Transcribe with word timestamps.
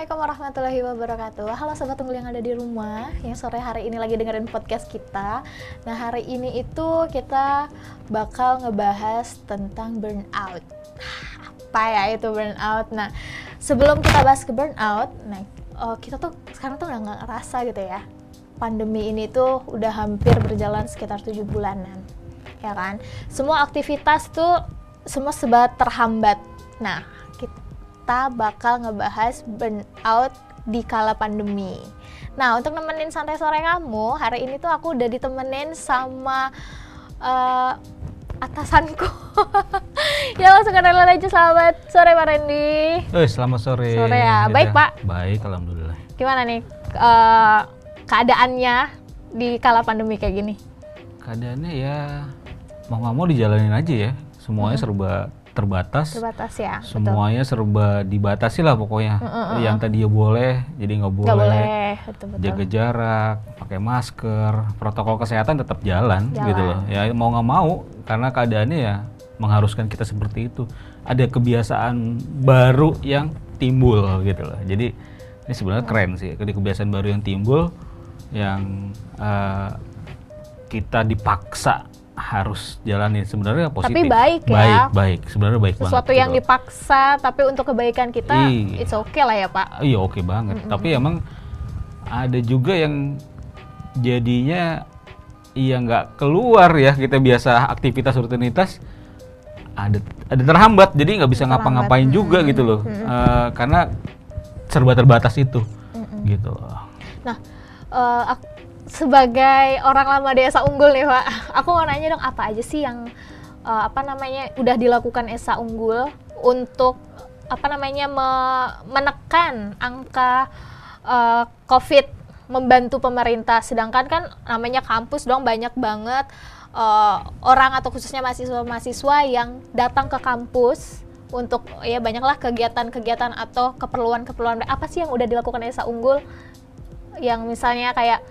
Assalamualaikum 0.00 0.32
warahmatullahi 0.32 0.80
wabarakatuh. 0.80 1.48
Halo 1.60 1.76
Sobat 1.76 2.00
Unggul 2.00 2.24
yang 2.24 2.32
ada 2.32 2.40
di 2.40 2.56
rumah 2.56 3.12
Yang 3.20 3.44
sore 3.44 3.60
hari 3.60 3.84
ini 3.84 4.00
lagi 4.00 4.16
dengerin 4.16 4.48
podcast 4.48 4.88
kita. 4.88 5.44
Nah 5.84 5.92
hari 5.92 6.24
ini 6.24 6.56
itu 6.56 7.04
kita 7.12 7.68
bakal 8.08 8.64
ngebahas 8.64 9.28
tentang 9.44 10.00
burnout. 10.00 10.64
Apa 11.44 11.84
ya 11.92 12.16
itu 12.16 12.32
burnout? 12.32 12.88
Nah 12.96 13.12
sebelum 13.60 14.00
kita 14.00 14.24
bahas 14.24 14.40
ke 14.40 14.56
burnout 14.56 15.12
Nah 15.28 15.44
kita 16.00 16.16
tuh 16.16 16.32
sekarang 16.56 16.80
tuh 16.80 16.88
udah 16.88 17.00
nggak 17.04 17.18
ngerasa 17.20 17.68
gitu 17.68 17.84
ya. 17.84 18.00
Pandemi 18.56 19.12
ini 19.12 19.28
tuh 19.28 19.60
udah 19.68 19.92
hampir 19.92 20.32
berjalan 20.40 20.88
sekitar 20.88 21.20
tujuh 21.20 21.44
bulanan 21.44 22.00
Ya 22.64 22.72
kan? 22.72 23.04
Semua 23.28 23.68
aktivitas 23.68 24.32
tuh 24.32 24.64
semua 25.04 25.36
sebat 25.36 25.76
terhambat. 25.76 26.40
Nah 26.80 27.04
kita 28.10 28.26
bakal 28.34 28.82
ngebahas 28.82 29.46
burnout 29.46 30.34
di 30.66 30.82
kala 30.82 31.14
pandemi. 31.14 31.78
Nah, 32.34 32.58
untuk 32.58 32.74
nemenin 32.74 33.06
santai 33.06 33.38
sore 33.38 33.62
kamu, 33.62 34.18
hari 34.18 34.42
ini 34.42 34.58
tuh 34.58 34.66
aku 34.66 34.98
udah 34.98 35.06
ditemenin 35.06 35.78
sama 35.78 36.50
uh, 37.22 37.78
atasanku. 38.42 39.06
ya 40.42 40.58
langsung 40.58 40.74
kenalan 40.74 41.06
aja 41.06 41.22
selamat 41.30 41.86
sore 41.86 42.10
Pak 42.18 42.26
Randy. 42.26 42.98
Eh, 43.14 43.30
selamat 43.30 43.60
sore. 43.62 43.94
Sore 43.94 44.18
ya. 44.18 44.50
Baik, 44.50 44.74
Pak. 44.74 45.06
Baik, 45.06 45.46
alhamdulillah. 45.46 45.94
Gimana 46.18 46.42
nih 46.42 46.66
uh, 46.98 47.62
keadaannya 48.10 48.90
di 49.38 49.54
kala 49.62 49.86
pandemi 49.86 50.18
kayak 50.18 50.34
gini? 50.34 50.58
Keadaannya 51.22 51.72
ya 51.78 52.26
mau 52.90 53.06
nggak 53.06 53.14
mau 53.14 53.26
dijalanin 53.30 53.70
aja 53.70 54.10
ya. 54.10 54.12
Semuanya 54.42 54.82
hmm. 54.82 54.82
serba 54.82 55.30
terbatas. 55.52 56.14
Terbatas 56.14 56.52
ya. 56.56 56.78
Semuanya 56.86 57.42
betul. 57.42 57.50
serba 57.50 57.86
dibatasi 58.06 58.60
lah 58.62 58.74
pokoknya. 58.78 59.18
Mm 59.18 59.28
-mm. 59.28 59.58
Yang 59.66 59.76
tadi 59.82 59.96
ya 60.02 60.08
boleh, 60.08 60.52
jadi 60.78 60.92
nggak 61.02 61.14
boleh. 61.14 61.28
Gak 61.28 61.38
boleh. 61.38 61.94
Betul, 62.06 62.26
betul. 62.30 62.42
Jaga 62.44 62.64
jarak, 62.70 63.36
pakai 63.58 63.78
masker, 63.82 64.52
protokol 64.78 65.16
kesehatan 65.18 65.58
tetap 65.58 65.78
jalan, 65.82 66.30
jalan. 66.30 66.48
gitu 66.48 66.62
loh. 66.62 66.78
Ya 66.86 67.10
mau 67.10 67.34
nggak 67.34 67.46
mau 67.46 67.70
karena 68.06 68.28
keadaannya 68.30 68.78
ya 68.78 68.94
mengharuskan 69.42 69.90
kita 69.90 70.06
seperti 70.06 70.52
itu. 70.52 70.68
Ada 71.02 71.26
kebiasaan 71.26 72.20
baru 72.44 72.94
yang 73.02 73.34
timbul 73.58 74.04
gitu 74.22 74.46
loh. 74.46 74.60
Jadi 74.62 74.92
ini 75.50 75.54
sebenarnya 75.54 75.84
keren 75.84 76.14
sih. 76.14 76.38
Jadi 76.38 76.50
kebiasaan 76.54 76.90
baru 76.94 77.10
yang 77.10 77.22
timbul 77.26 77.72
yang 78.30 78.94
uh, 79.18 79.74
kita 80.70 81.02
dipaksa 81.02 81.89
harus 82.20 82.76
jalani 82.84 83.24
sebenarnya 83.24 83.72
positif. 83.72 83.96
Tapi 83.96 84.02
baik 84.04 84.42
ya. 84.44 84.52
Baik, 84.52 84.84
baik. 84.92 85.20
Sebenarnya 85.32 85.60
baik 85.60 85.76
Sesuatu 85.80 86.12
banget. 86.12 86.20
yang 86.20 86.30
gitu. 86.30 86.38
dipaksa 86.44 87.02
tapi 87.16 87.40
untuk 87.48 87.64
kebaikan 87.72 88.12
kita 88.12 88.36
iya. 88.52 88.84
it's 88.84 88.92
okay 88.92 89.24
lah 89.24 89.36
ya, 89.36 89.48
Pak. 89.48 89.80
Iya, 89.80 89.98
oke 89.98 90.12
okay 90.12 90.22
banget. 90.22 90.60
Mm 90.60 90.62
-hmm. 90.68 90.72
Tapi 90.76 90.88
emang 90.92 91.14
ada 92.10 92.38
juga 92.44 92.76
yang 92.76 93.16
jadinya 93.98 94.84
iya 95.54 95.82
nggak 95.82 96.20
keluar 96.20 96.70
ya 96.78 96.94
kita 96.94 97.18
biasa 97.18 97.66
aktivitas 97.70 98.14
rutinitas 98.14 98.78
ada 99.74 99.98
ada 100.30 100.42
terhambat 100.42 100.94
jadi 100.94 101.22
nggak 101.22 101.32
bisa 101.32 101.46
ngapa-ngapain 101.46 102.06
hmm. 102.06 102.14
juga 102.14 102.38
gitu 102.46 102.62
loh 102.62 102.80
hmm. 102.86 103.06
uh, 103.06 103.48
karena 103.54 103.90
serba 104.70 104.94
terbatas 104.94 105.34
itu 105.38 105.62
hmm. 105.94 106.22
gitu 106.26 106.54
nah 107.26 107.36
uh, 107.90 108.38
sebagai 108.88 109.82
orang 109.84 110.06
lama 110.08 110.30
desa 110.32 110.64
unggul 110.64 110.94
nih 110.94 111.04
pak. 111.04 111.24
Aku 111.58 111.74
mau 111.74 111.84
nanya 111.84 112.16
dong 112.16 112.24
apa 112.24 112.48
aja 112.54 112.62
sih 112.64 112.86
yang 112.86 113.10
uh, 113.64 113.82
apa 113.88 114.00
namanya 114.04 114.52
udah 114.56 114.76
dilakukan 114.76 115.28
Esa 115.28 115.60
Unggul 115.60 116.08
untuk 116.40 116.96
apa 117.50 117.66
namanya 117.66 118.06
me 118.06 118.30
menekan 118.86 119.74
angka 119.82 120.48
uh, 121.04 121.44
COVID 121.66 122.06
membantu 122.50 123.02
pemerintah? 123.02 123.60
Sedangkan 123.60 124.06
kan 124.06 124.22
namanya 124.46 124.80
kampus 124.82 125.26
dong 125.26 125.42
banyak 125.42 125.74
banget 125.76 126.30
uh, 126.72 127.26
orang 127.42 127.74
atau 127.76 127.90
khususnya 127.90 128.22
mahasiswa-mahasiswa 128.24 129.16
yang 129.26 129.60
datang 129.74 130.06
ke 130.06 130.18
kampus 130.22 131.02
untuk 131.30 131.62
ya 131.86 132.02
banyaklah 132.02 132.42
kegiatan-kegiatan 132.42 133.34
atau 133.38 133.78
keperluan-keperluan. 133.78 134.66
Apa 134.66 134.90
sih 134.90 135.02
yang 135.06 135.14
udah 135.14 135.26
dilakukan 135.30 135.62
Esa 135.62 135.86
Unggul? 135.86 136.22
Yang 137.20 137.46
misalnya 137.46 137.92
kayak 137.94 138.22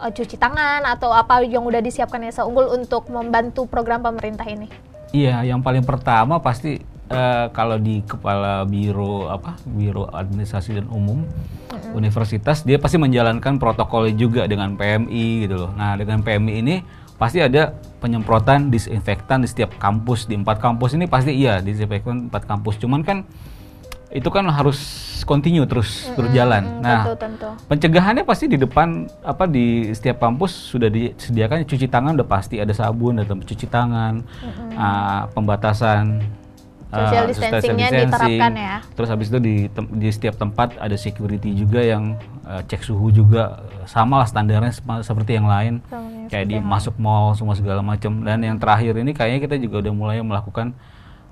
uh, 0.00 0.10
cuci 0.10 0.36
tangan 0.36 0.84
atau 0.84 1.12
apa 1.12 1.44
yang 1.44 1.64
udah 1.64 1.80
disiapkan 1.80 2.22
Esa 2.24 2.44
Unggul 2.44 2.72
untuk 2.72 3.08
membantu 3.12 3.68
program 3.68 4.00
pemerintah 4.00 4.44
ini? 4.48 4.68
Iya, 5.14 5.46
yang 5.46 5.62
paling 5.62 5.86
pertama 5.86 6.42
pasti 6.42 6.82
uh, 7.10 7.46
kalau 7.52 7.76
di 7.78 8.02
kepala 8.02 8.64
biro 8.64 9.28
apa 9.28 9.58
biro 9.68 10.08
administrasi 10.10 10.80
dan 10.80 10.86
umum 10.90 11.22
mm-hmm. 11.24 11.92
universitas 11.94 12.64
dia 12.64 12.80
pasti 12.80 12.96
menjalankan 12.96 13.60
protokolnya 13.60 14.14
juga 14.16 14.42
dengan 14.50 14.74
PMI 14.74 15.26
gitu 15.48 15.66
loh. 15.66 15.70
Nah 15.76 15.98
dengan 15.98 16.24
PMI 16.24 16.54
ini 16.60 16.76
pasti 17.14 17.38
ada 17.38 17.70
penyemprotan 18.02 18.74
disinfektan 18.74 19.46
di 19.46 19.48
setiap 19.48 19.78
kampus 19.78 20.26
di 20.26 20.34
empat 20.34 20.58
kampus 20.58 20.98
ini 20.98 21.06
pasti 21.06 21.30
iya 21.30 21.62
disinfektan 21.62 22.28
empat 22.32 22.48
kampus. 22.48 22.80
Cuman 22.80 23.06
kan 23.06 23.22
itu 24.14 24.28
kan 24.30 24.46
harus 24.46 24.78
continue 25.26 25.66
terus 25.66 26.06
mm-hmm, 26.06 26.16
berjalan. 26.16 26.62
Nah, 26.78 27.02
tentu, 27.02 27.14
tentu. 27.18 27.48
pencegahannya 27.66 28.22
pasti 28.22 28.46
di 28.46 28.54
depan 28.54 29.10
apa 29.26 29.50
di 29.50 29.90
setiap 29.90 30.22
kampus 30.22 30.54
sudah 30.70 30.86
disediakan 30.86 31.66
cuci 31.66 31.90
tangan 31.90 32.14
udah 32.14 32.28
pasti 32.28 32.62
ada 32.62 32.70
sabun, 32.70 33.18
ada 33.18 33.34
cuci 33.34 33.66
tangan, 33.66 34.22
mm-hmm. 34.22 34.70
uh, 34.78 35.22
pembatasan 35.34 36.22
social 36.94 37.26
distancingnya 37.26 37.88
distancing. 37.90 38.06
diterapkan 38.06 38.52
ya. 38.54 38.76
Terus 38.94 39.08
habis 39.10 39.26
itu 39.34 39.38
di 39.42 39.56
di 39.98 40.08
setiap 40.14 40.38
tempat 40.38 40.78
ada 40.78 40.94
security 40.94 41.50
juga 41.58 41.82
yang 41.82 42.14
uh, 42.46 42.62
cek 42.62 42.86
suhu 42.86 43.10
juga 43.10 43.66
sama 43.90 44.22
lah 44.22 44.28
standarnya 44.30 44.70
seperti 45.02 45.34
yang 45.34 45.50
lain. 45.50 45.82
Sama 45.90 46.30
kayak 46.30 46.46
di 46.48 46.56
masuk 46.62 46.94
mall 46.96 47.34
semua 47.34 47.58
segala 47.58 47.82
macam. 47.82 48.22
Dan 48.22 48.46
yang 48.46 48.56
terakhir 48.62 48.94
ini 48.94 49.10
kayaknya 49.10 49.40
kita 49.44 49.56
juga 49.58 49.84
udah 49.84 49.92
mulai 49.92 50.22
melakukan 50.22 50.72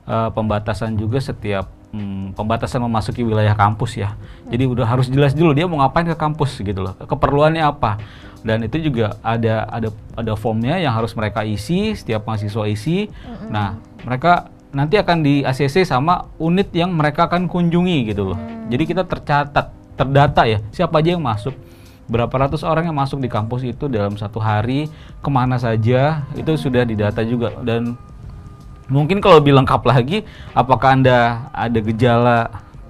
uh, 0.04 0.28
pembatasan 0.34 0.98
juga 0.98 1.22
setiap 1.22 1.70
hmm, 1.92 2.34
pembatasan 2.34 2.82
memasuki 2.82 3.22
wilayah 3.22 3.54
kampus 3.54 4.00
ya. 4.00 4.16
Jadi 4.48 4.64
udah 4.66 4.88
harus 4.88 5.06
jelas 5.06 5.36
dulu 5.36 5.52
dia 5.52 5.68
mau 5.68 5.78
ngapain 5.84 6.08
ke 6.08 6.16
kampus 6.16 6.58
gitu 6.58 6.80
loh. 6.82 6.96
Keperluannya 6.98 7.62
apa. 7.62 8.00
Dan 8.42 8.66
itu 8.66 8.90
juga 8.90 9.14
ada 9.22 9.70
ada 9.70 9.88
ada 10.18 10.32
formnya 10.34 10.74
yang 10.80 10.90
harus 10.90 11.14
mereka 11.14 11.46
isi, 11.46 11.94
setiap 11.94 12.26
mahasiswa 12.26 12.64
isi. 12.66 13.06
Mm-hmm. 13.06 13.48
Nah, 13.54 13.78
mereka 14.02 14.50
nanti 14.74 14.98
akan 14.98 15.22
di 15.22 15.46
ACC 15.46 15.86
sama 15.86 16.26
unit 16.42 16.74
yang 16.74 16.90
mereka 16.90 17.30
akan 17.30 17.46
kunjungi 17.46 18.10
gitu 18.10 18.34
loh. 18.34 18.38
Mm. 18.40 18.74
Jadi 18.74 18.82
kita 18.88 19.02
tercatat, 19.06 19.70
terdata 19.94 20.42
ya, 20.48 20.58
siapa 20.74 20.98
aja 20.98 21.14
yang 21.14 21.22
masuk 21.22 21.54
berapa 22.10 22.34
ratus 22.34 22.66
orang 22.66 22.90
yang 22.90 22.98
masuk 22.98 23.22
di 23.22 23.30
kampus 23.30 23.62
itu 23.64 23.86
dalam 23.86 24.18
satu 24.18 24.42
hari 24.42 24.90
ke 25.22 25.30
mana 25.30 25.56
saja 25.56 26.26
itu 26.34 26.52
sudah 26.60 26.84
didata 26.84 27.22
juga 27.22 27.56
dan 27.64 27.96
Mungkin 28.92 29.24
kalau 29.24 29.40
lebih 29.40 29.56
lengkap 29.56 29.82
lagi, 29.88 30.28
apakah 30.52 31.00
anda 31.00 31.48
ada 31.50 31.78
gejala 31.80 32.38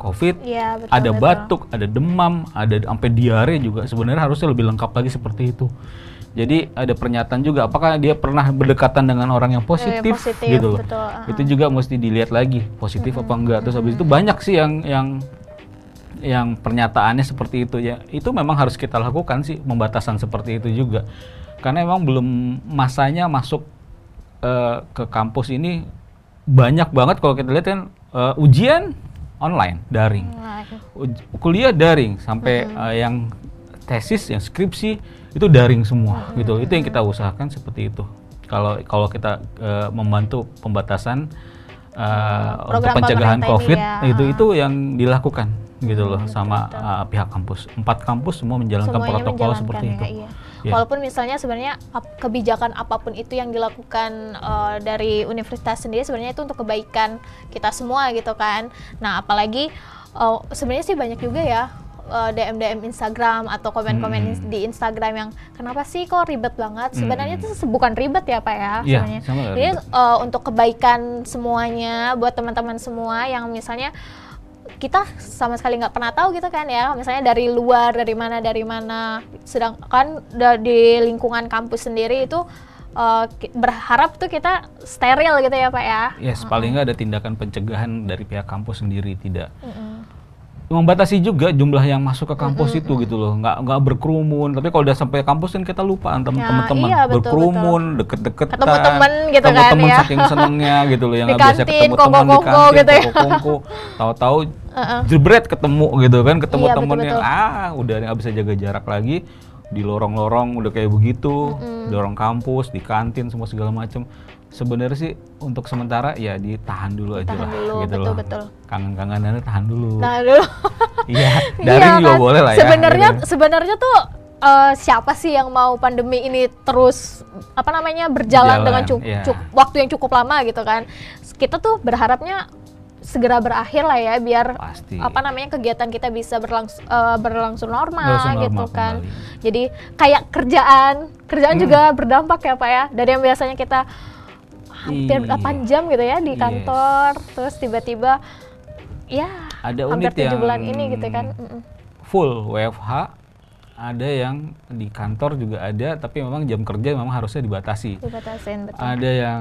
COVID, 0.02 0.42
ya, 0.42 0.82
betul, 0.82 0.90
ada 0.90 1.10
betul. 1.14 1.22
batuk, 1.22 1.60
ada 1.70 1.86
demam, 1.86 2.42
ada 2.50 2.74
sampai 2.82 3.08
diare 3.14 3.54
juga. 3.62 3.86
Sebenarnya 3.86 4.26
harusnya 4.26 4.50
lebih 4.50 4.66
lengkap 4.74 4.90
lagi 4.90 5.10
seperti 5.14 5.54
itu. 5.54 5.70
Jadi 6.32 6.72
ada 6.72 6.96
pernyataan 6.96 7.44
juga 7.44 7.68
apakah 7.68 8.00
dia 8.00 8.16
pernah 8.16 8.48
berdekatan 8.48 9.04
dengan 9.04 9.28
orang 9.36 9.60
yang 9.60 9.64
positif, 9.68 10.16
eh, 10.16 10.16
positif 10.16 10.48
gitu 10.48 10.66
loh. 10.74 10.80
Betul, 10.80 11.06
uh. 11.06 11.28
Itu 11.28 11.42
juga 11.44 11.68
mesti 11.68 11.94
dilihat 12.00 12.32
lagi 12.32 12.64
positif 12.80 13.14
hmm, 13.14 13.22
apa 13.22 13.32
enggak. 13.36 13.58
Terus 13.68 13.76
habis 13.76 13.94
itu 14.00 14.04
banyak 14.08 14.36
sih 14.40 14.54
yang 14.56 14.72
yang 14.82 15.06
yang 16.24 16.46
pernyataannya 16.56 17.22
seperti 17.22 17.68
itu 17.68 17.76
ya. 17.84 18.00
Itu 18.08 18.32
memang 18.32 18.56
harus 18.56 18.80
kita 18.80 18.96
lakukan 18.96 19.44
sih 19.44 19.60
pembatasan 19.60 20.16
seperti 20.16 20.56
itu 20.56 20.72
juga. 20.72 21.04
Karena 21.60 21.84
memang 21.84 22.00
belum 22.02 22.26
masanya 22.64 23.28
masuk 23.28 23.62
uh, 24.42 24.84
ke 24.92 25.06
kampus 25.08 25.54
ini 25.54 25.86
banyak 26.42 26.90
banget 26.90 27.22
kalau 27.22 27.38
kita 27.38 27.48
lihat 27.54 27.66
kan 27.66 27.80
uh, 28.10 28.34
ujian 28.36 28.92
online 29.42 29.82
daring, 29.90 30.30
Uj 30.94 31.18
kuliah 31.42 31.74
daring 31.74 32.18
sampai 32.22 32.66
hmm. 32.66 32.78
uh, 32.78 32.94
yang 32.94 33.14
tesis, 33.86 34.30
yang 34.30 34.42
skripsi 34.42 34.98
itu 35.34 35.46
daring 35.50 35.82
semua 35.82 36.30
hmm. 36.30 36.42
gitu. 36.42 36.52
Itu 36.62 36.72
yang 36.74 36.86
kita 36.86 37.02
usahakan 37.02 37.50
seperti 37.50 37.90
itu. 37.90 38.06
Kalau 38.46 38.78
kalau 38.86 39.06
kita 39.10 39.42
uh, 39.58 39.88
membantu 39.90 40.46
pembatasan 40.60 41.30
uh, 41.96 42.70
untuk 42.70 42.90
pencegahan 42.94 43.40
COVID 43.42 43.78
ya. 43.78 44.04
itu 44.06 44.22
itu 44.30 44.46
yang 44.54 44.98
dilakukan 44.98 45.50
gitu 45.82 46.06
loh 46.06 46.22
hmm, 46.22 46.30
sama 46.30 46.70
uh, 46.70 47.02
pihak 47.06 47.26
kampus. 47.30 47.66
Empat 47.74 48.06
kampus 48.06 48.42
semua 48.42 48.58
menjalankan 48.62 48.94
Semuanya 48.94 49.10
protokol 49.10 49.50
menjalankan 49.50 49.58
seperti 49.58 49.86
ya, 49.86 49.94
itu. 49.94 50.06
Iya 50.22 50.28
yeah. 50.62 50.72
walaupun 50.74 51.02
misalnya 51.02 51.36
sebenarnya 51.38 51.78
kebijakan 52.18 52.72
apa 52.74 52.98
pun 53.02 53.12
itu 53.12 53.36
yang 53.38 53.50
dilakukan 53.50 54.38
uh, 54.38 54.78
dari 54.78 55.26
universitas 55.26 55.84
sendiri 55.84 56.06
sebenarnya 56.06 56.34
itu 56.34 56.42
untuk 56.42 56.62
kebaikan 56.62 57.18
kita 57.50 57.70
semua 57.74 58.10
gitu 58.14 58.32
kan 58.38 58.70
nah 59.02 59.20
apalagi 59.22 59.68
uh, 60.14 60.40
sebenarnya 60.54 60.84
sih 60.86 60.96
banyak 60.96 61.20
juga 61.20 61.42
ya 61.42 61.64
eh, 62.02 62.30
DM 62.34 62.58
DM 62.58 62.80
Instagram 62.90 63.46
atau 63.46 63.70
komen-komen 63.70 64.36
hmm. 64.36 64.50
di 64.50 64.66
Instagram 64.66 65.12
yang 65.14 65.30
kenapa 65.54 65.86
sih 65.86 66.04
kok 66.04 66.26
ribet 66.28 66.52
banget? 66.58 66.98
Sebenarnya 66.98 67.38
hmm. 67.38 67.46
itu 67.46 67.48
bukan 67.70 67.94
ribet 67.94 68.26
ya 68.26 68.42
pak 68.42 68.56
ya, 68.58 68.74
ya 68.84 69.00
sebenarnya. 69.22 69.54
Jadi 69.54 69.70
uh, 69.94 70.18
untuk 70.20 70.50
kebaikan 70.50 71.22
semuanya, 71.24 72.18
buat 72.18 72.34
teman-teman 72.34 72.76
semua 72.76 73.30
yang 73.30 73.48
misalnya 73.48 73.94
kita 74.82 75.06
sama 75.22 75.54
sekali 75.54 75.78
nggak 75.78 75.94
pernah 75.94 76.10
tahu 76.10 76.34
gitu 76.34 76.50
kan 76.50 76.66
ya. 76.66 76.98
Misalnya 76.98 77.30
dari 77.30 77.46
luar 77.46 77.94
dari 77.94 78.14
mana 78.18 78.42
dari 78.42 78.66
mana. 78.66 79.22
Sedangkan 79.46 80.18
di 80.58 80.98
lingkungan 80.98 81.46
kampus 81.46 81.86
sendiri 81.86 82.26
itu 82.26 82.42
uh, 82.98 83.24
berharap 83.54 84.18
tuh 84.18 84.26
kita 84.26 84.66
steril 84.82 85.38
gitu 85.38 85.54
ya 85.54 85.70
pak 85.70 85.84
ya. 85.86 86.04
Yes 86.18 86.42
paling 86.42 86.74
nggak 86.74 86.90
ada 86.90 86.96
tindakan 86.98 87.38
pencegahan 87.38 88.10
dari 88.10 88.26
pihak 88.26 88.50
kampus 88.50 88.82
sendiri 88.82 89.14
tidak. 89.14 89.54
Uh 89.62 89.70
-uh 89.70 89.91
membatasi 90.72 91.20
juga 91.20 91.52
jumlah 91.52 91.84
yang 91.84 92.00
masuk 92.00 92.32
ke 92.32 92.36
kampus 92.40 92.72
mm 92.72 92.74
-hmm. 92.78 92.88
itu 92.88 92.92
gitu 93.04 93.14
loh 93.20 93.32
nggak 93.36 93.56
nggak 93.66 93.80
berkerumun 93.84 94.48
tapi 94.56 94.66
kalau 94.72 94.82
udah 94.88 94.96
sampai 94.96 95.20
kampus 95.20 95.50
kan 95.56 95.64
kita 95.66 95.82
lupa 95.84 96.16
teman-teman 96.24 96.88
ya, 96.88 96.88
iya, 96.88 97.02
berkerumun 97.10 97.82
deket-deketan 98.00 98.56
ketemu 98.56 98.76
teman 98.80 99.10
gitu 99.28 99.46
ketemu 99.46 99.60
kan 99.60 99.72
temen 99.72 99.88
ya. 99.88 99.98
saking 100.00 100.20
senengnya 100.28 100.76
gitu 100.88 101.04
loh 101.08 101.16
yang 101.16 101.28
nggak 101.30 101.40
biasa 101.40 101.60
ketemu 101.64 101.94
teman 101.96 102.24
di 102.24 102.36
kantin 102.42 102.64
gitu 102.76 102.92
ya. 102.92 103.02
kongko 103.12 103.54
tahu-tahu 104.00 104.36
uh 104.46 104.80
-uh. 104.80 105.00
jebret 105.08 105.44
ketemu 105.46 105.86
gitu 106.04 106.18
kan 106.24 106.36
ketemu 106.40 106.64
iya, 106.64 106.74
temen 106.74 106.98
yang 107.00 107.20
ah 107.20 107.68
udah 107.76 107.94
nggak 108.02 108.16
bisa 108.18 108.30
jaga 108.32 108.54
jarak 108.56 108.84
lagi 108.88 109.16
di 109.72 109.80
lorong-lorong 109.80 110.60
udah 110.60 110.70
kayak 110.70 110.92
begitu 110.92 111.56
mm 111.56 111.60
-hmm. 111.60 111.84
di 111.88 111.92
lorong 111.96 112.16
kampus 112.16 112.68
di 112.68 112.80
kantin 112.84 113.32
semua 113.32 113.48
segala 113.48 113.72
macam 113.72 114.04
sebenarnya 114.52 114.98
sih 115.00 115.12
untuk 115.40 115.64
sementara 115.66 116.12
ya 116.20 116.36
ditahan 116.36 116.92
dulu 116.92 117.18
aja 117.18 117.32
lah 117.32 117.48
dulu, 117.48 117.74
gitu 117.88 117.96
betul, 117.96 118.04
loh. 118.04 118.14
Betul. 118.14 118.42
Kangen-kangenannya 118.68 119.42
tahan 119.42 119.64
dulu. 119.64 119.92
Tahan 119.98 120.22
dulu. 120.28 120.44
iya, 121.16 121.32
dari 121.66 121.82
iya, 121.82 121.96
juga 121.98 122.12
kan? 122.12 122.20
boleh 122.20 122.40
lah 122.44 122.52
ya. 122.52 122.58
Sebenarnya 122.60 123.08
gitu. 123.16 123.24
sebenarnya 123.32 123.74
tuh 123.80 123.96
uh, 124.44 124.72
siapa 124.76 125.12
sih 125.16 125.32
yang 125.32 125.48
mau 125.48 125.80
pandemi 125.80 126.20
ini 126.28 126.52
terus 126.68 127.24
apa 127.56 127.72
namanya 127.72 128.12
berjalan, 128.12 128.60
berjalan 128.60 128.66
dengan 128.68 128.82
cukup 128.84 129.08
yeah. 129.08 129.50
waktu 129.56 129.76
yang 129.82 129.88
cukup 129.96 130.10
lama 130.12 130.36
gitu 130.44 130.62
kan. 130.62 130.84
Kita 131.40 131.56
tuh 131.56 131.80
berharapnya 131.80 132.52
segera 133.02 133.42
berakhir 133.42 133.82
lah 133.82 133.98
ya 133.98 134.14
biar 134.22 134.54
Pasti. 134.54 134.94
apa 134.94 135.18
namanya 135.26 135.58
kegiatan 135.58 135.90
kita 135.90 136.14
bisa 136.14 136.38
berlangs 136.38 136.78
uh, 136.86 137.18
berlangsung 137.18 137.72
normal, 137.72 138.20
normal 138.20 138.42
gitu 138.46 138.64
kan. 138.70 138.94
Kembali. 139.02 139.40
Jadi 139.42 139.62
kayak 139.98 140.22
kerjaan, 140.30 140.94
kerjaan 141.26 141.56
hmm. 141.58 141.62
juga 141.66 141.80
berdampak 141.96 142.40
ya 142.46 142.54
Pak 142.54 142.68
ya. 142.70 142.84
Dari 142.94 143.10
yang 143.18 143.22
biasanya 143.24 143.58
kita 143.58 143.90
hampir 144.82 145.18
iya. 145.22 145.38
8 145.38 145.68
jam 145.68 145.82
gitu 145.86 146.04
ya 146.04 146.18
di 146.18 146.34
kantor. 146.34 147.10
Yes. 147.14 147.32
terus 147.38 147.54
tiba-tiba 147.62 148.12
ya 149.06 149.28
ada 149.62 149.82
hampir 149.88 150.10
unit 150.10 150.14
yang 150.18 150.40
bulan 150.42 150.60
ini 150.62 150.82
gitu 150.98 151.06
kan. 151.08 151.26
Full 152.02 152.50
WFH 152.50 152.90
ada 153.82 154.08
yang 154.08 154.54
di 154.70 154.86
kantor 154.92 155.34
juga 155.40 155.58
ada 155.64 155.98
tapi 155.98 156.22
memang 156.22 156.46
jam 156.46 156.62
kerja 156.62 156.94
memang 156.94 157.14
harusnya 157.14 157.42
dibatasi. 157.42 157.98
Dibatasin 157.98 158.70
betul. 158.70 158.78
Ada 158.78 159.10
yang 159.10 159.40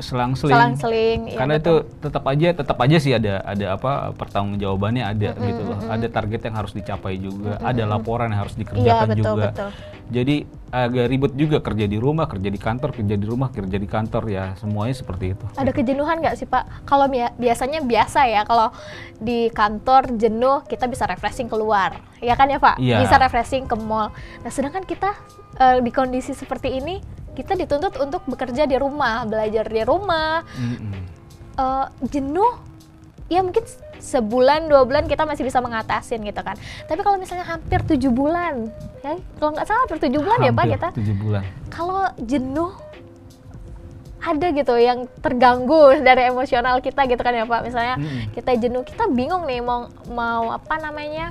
selang-seling. 0.00 0.54
Selang-seling. 0.54 1.18
Iya, 1.32 1.38
Karena 1.38 1.54
betul. 1.58 1.76
itu 1.86 2.02
tetap 2.02 2.24
aja 2.28 2.48
tetap 2.52 2.78
aja 2.80 2.96
sih 3.00 3.12
ada 3.14 3.34
ada 3.42 3.66
apa 3.76 3.92
pertanggungjawabannya 4.14 5.04
ada 5.04 5.28
mm 5.32 5.36
-hmm, 5.36 5.48
gitu 5.48 5.62
loh. 5.62 5.78
Mm 5.78 5.84
-hmm. 5.84 5.94
Ada 5.96 6.06
target 6.12 6.40
yang 6.46 6.56
harus 6.56 6.72
dicapai 6.74 7.14
juga, 7.18 7.52
mm 7.56 7.60
-hmm. 7.60 7.70
ada 7.70 7.82
laporan 7.86 8.28
yang 8.32 8.40
harus 8.44 8.56
dikerjakan 8.56 9.06
iya, 9.06 9.14
betul, 9.14 9.24
juga. 9.24 9.48
Betul. 9.52 9.70
Jadi 10.06 10.36
agak 10.70 11.06
ribet 11.08 11.32
juga 11.34 11.58
kerja 11.62 11.86
di 11.88 11.98
rumah, 11.98 12.26
kerja 12.30 12.46
di 12.46 12.60
kantor, 12.60 12.90
kerja 12.94 13.14
di 13.18 13.26
rumah, 13.26 13.48
kerja 13.50 13.76
di 13.78 13.88
kantor 13.88 14.22
ya 14.30 14.44
semuanya 14.58 14.94
seperti 14.94 15.34
itu. 15.34 15.44
Ada 15.58 15.70
kejenuhan 15.74 16.22
nggak 16.22 16.34
sih 16.38 16.46
Pak? 16.46 16.86
Kalau 16.86 17.06
biasanya 17.38 17.82
biasa 17.82 18.26
ya 18.30 18.42
kalau 18.46 18.70
di 19.18 19.50
kantor 19.50 20.14
jenuh 20.14 20.62
kita 20.66 20.86
bisa 20.86 21.08
refreshing 21.10 21.50
keluar, 21.50 21.98
ya 22.22 22.34
kan 22.38 22.46
ya 22.50 22.62
Pak? 22.62 22.76
Iya. 22.78 23.02
Bisa 23.02 23.16
refreshing 23.18 23.66
ke 23.66 23.74
mall. 23.78 24.14
Nah 24.42 24.50
sedangkan 24.52 24.84
kita 24.86 25.10
uh, 25.58 25.78
di 25.82 25.90
kondisi 25.90 26.36
seperti 26.36 26.78
ini 26.78 27.00
kita 27.36 27.52
dituntut 27.52 27.92
untuk 28.00 28.24
bekerja 28.24 28.64
di 28.64 28.80
rumah, 28.80 29.28
belajar 29.28 29.68
di 29.68 29.82
rumah. 29.84 30.40
Mm-hmm. 30.56 30.92
Uh, 31.56 31.86
jenuh, 32.08 32.52
ya 33.28 33.44
mungkin 33.44 33.64
sebulan 34.00 34.68
dua 34.68 34.84
bulan 34.84 35.04
kita 35.04 35.28
masih 35.28 35.44
bisa 35.44 35.60
mengatasin 35.60 36.24
gitu 36.24 36.40
kan. 36.40 36.56
Tapi 36.88 37.00
kalau 37.04 37.20
misalnya 37.20 37.44
hampir 37.44 37.84
tujuh 37.84 38.08
bulan, 38.08 38.72
ya 39.04 39.20
kalau 39.36 39.52
nggak 39.52 39.66
salah 39.68 39.80
hampir 39.84 40.00
tujuh 40.08 40.20
bulan 40.24 40.38
hampir 40.40 40.52
ya 40.52 40.56
pak 40.56 40.66
kita. 40.72 40.88
Tujuh 40.96 41.16
bulan. 41.20 41.42
Kalau 41.68 42.04
jenuh 42.24 42.72
ada 44.26 44.46
gitu 44.50 44.74
yang 44.74 45.06
terganggu 45.22 45.96
dari 46.06 46.26
emosional 46.26 46.82
kita 46.82 47.06
gitu 47.06 47.22
kan 47.22 47.30
ya 47.36 47.46
pak 47.46 47.60
misalnya 47.62 47.96
mm-hmm. 48.00 48.34
kita 48.34 48.52
jenuh 48.58 48.82
kita 48.82 49.04
bingung 49.12 49.46
nih 49.46 49.62
mau 49.62 49.86
mau 50.10 50.50
apa 50.50 50.82
namanya 50.82 51.30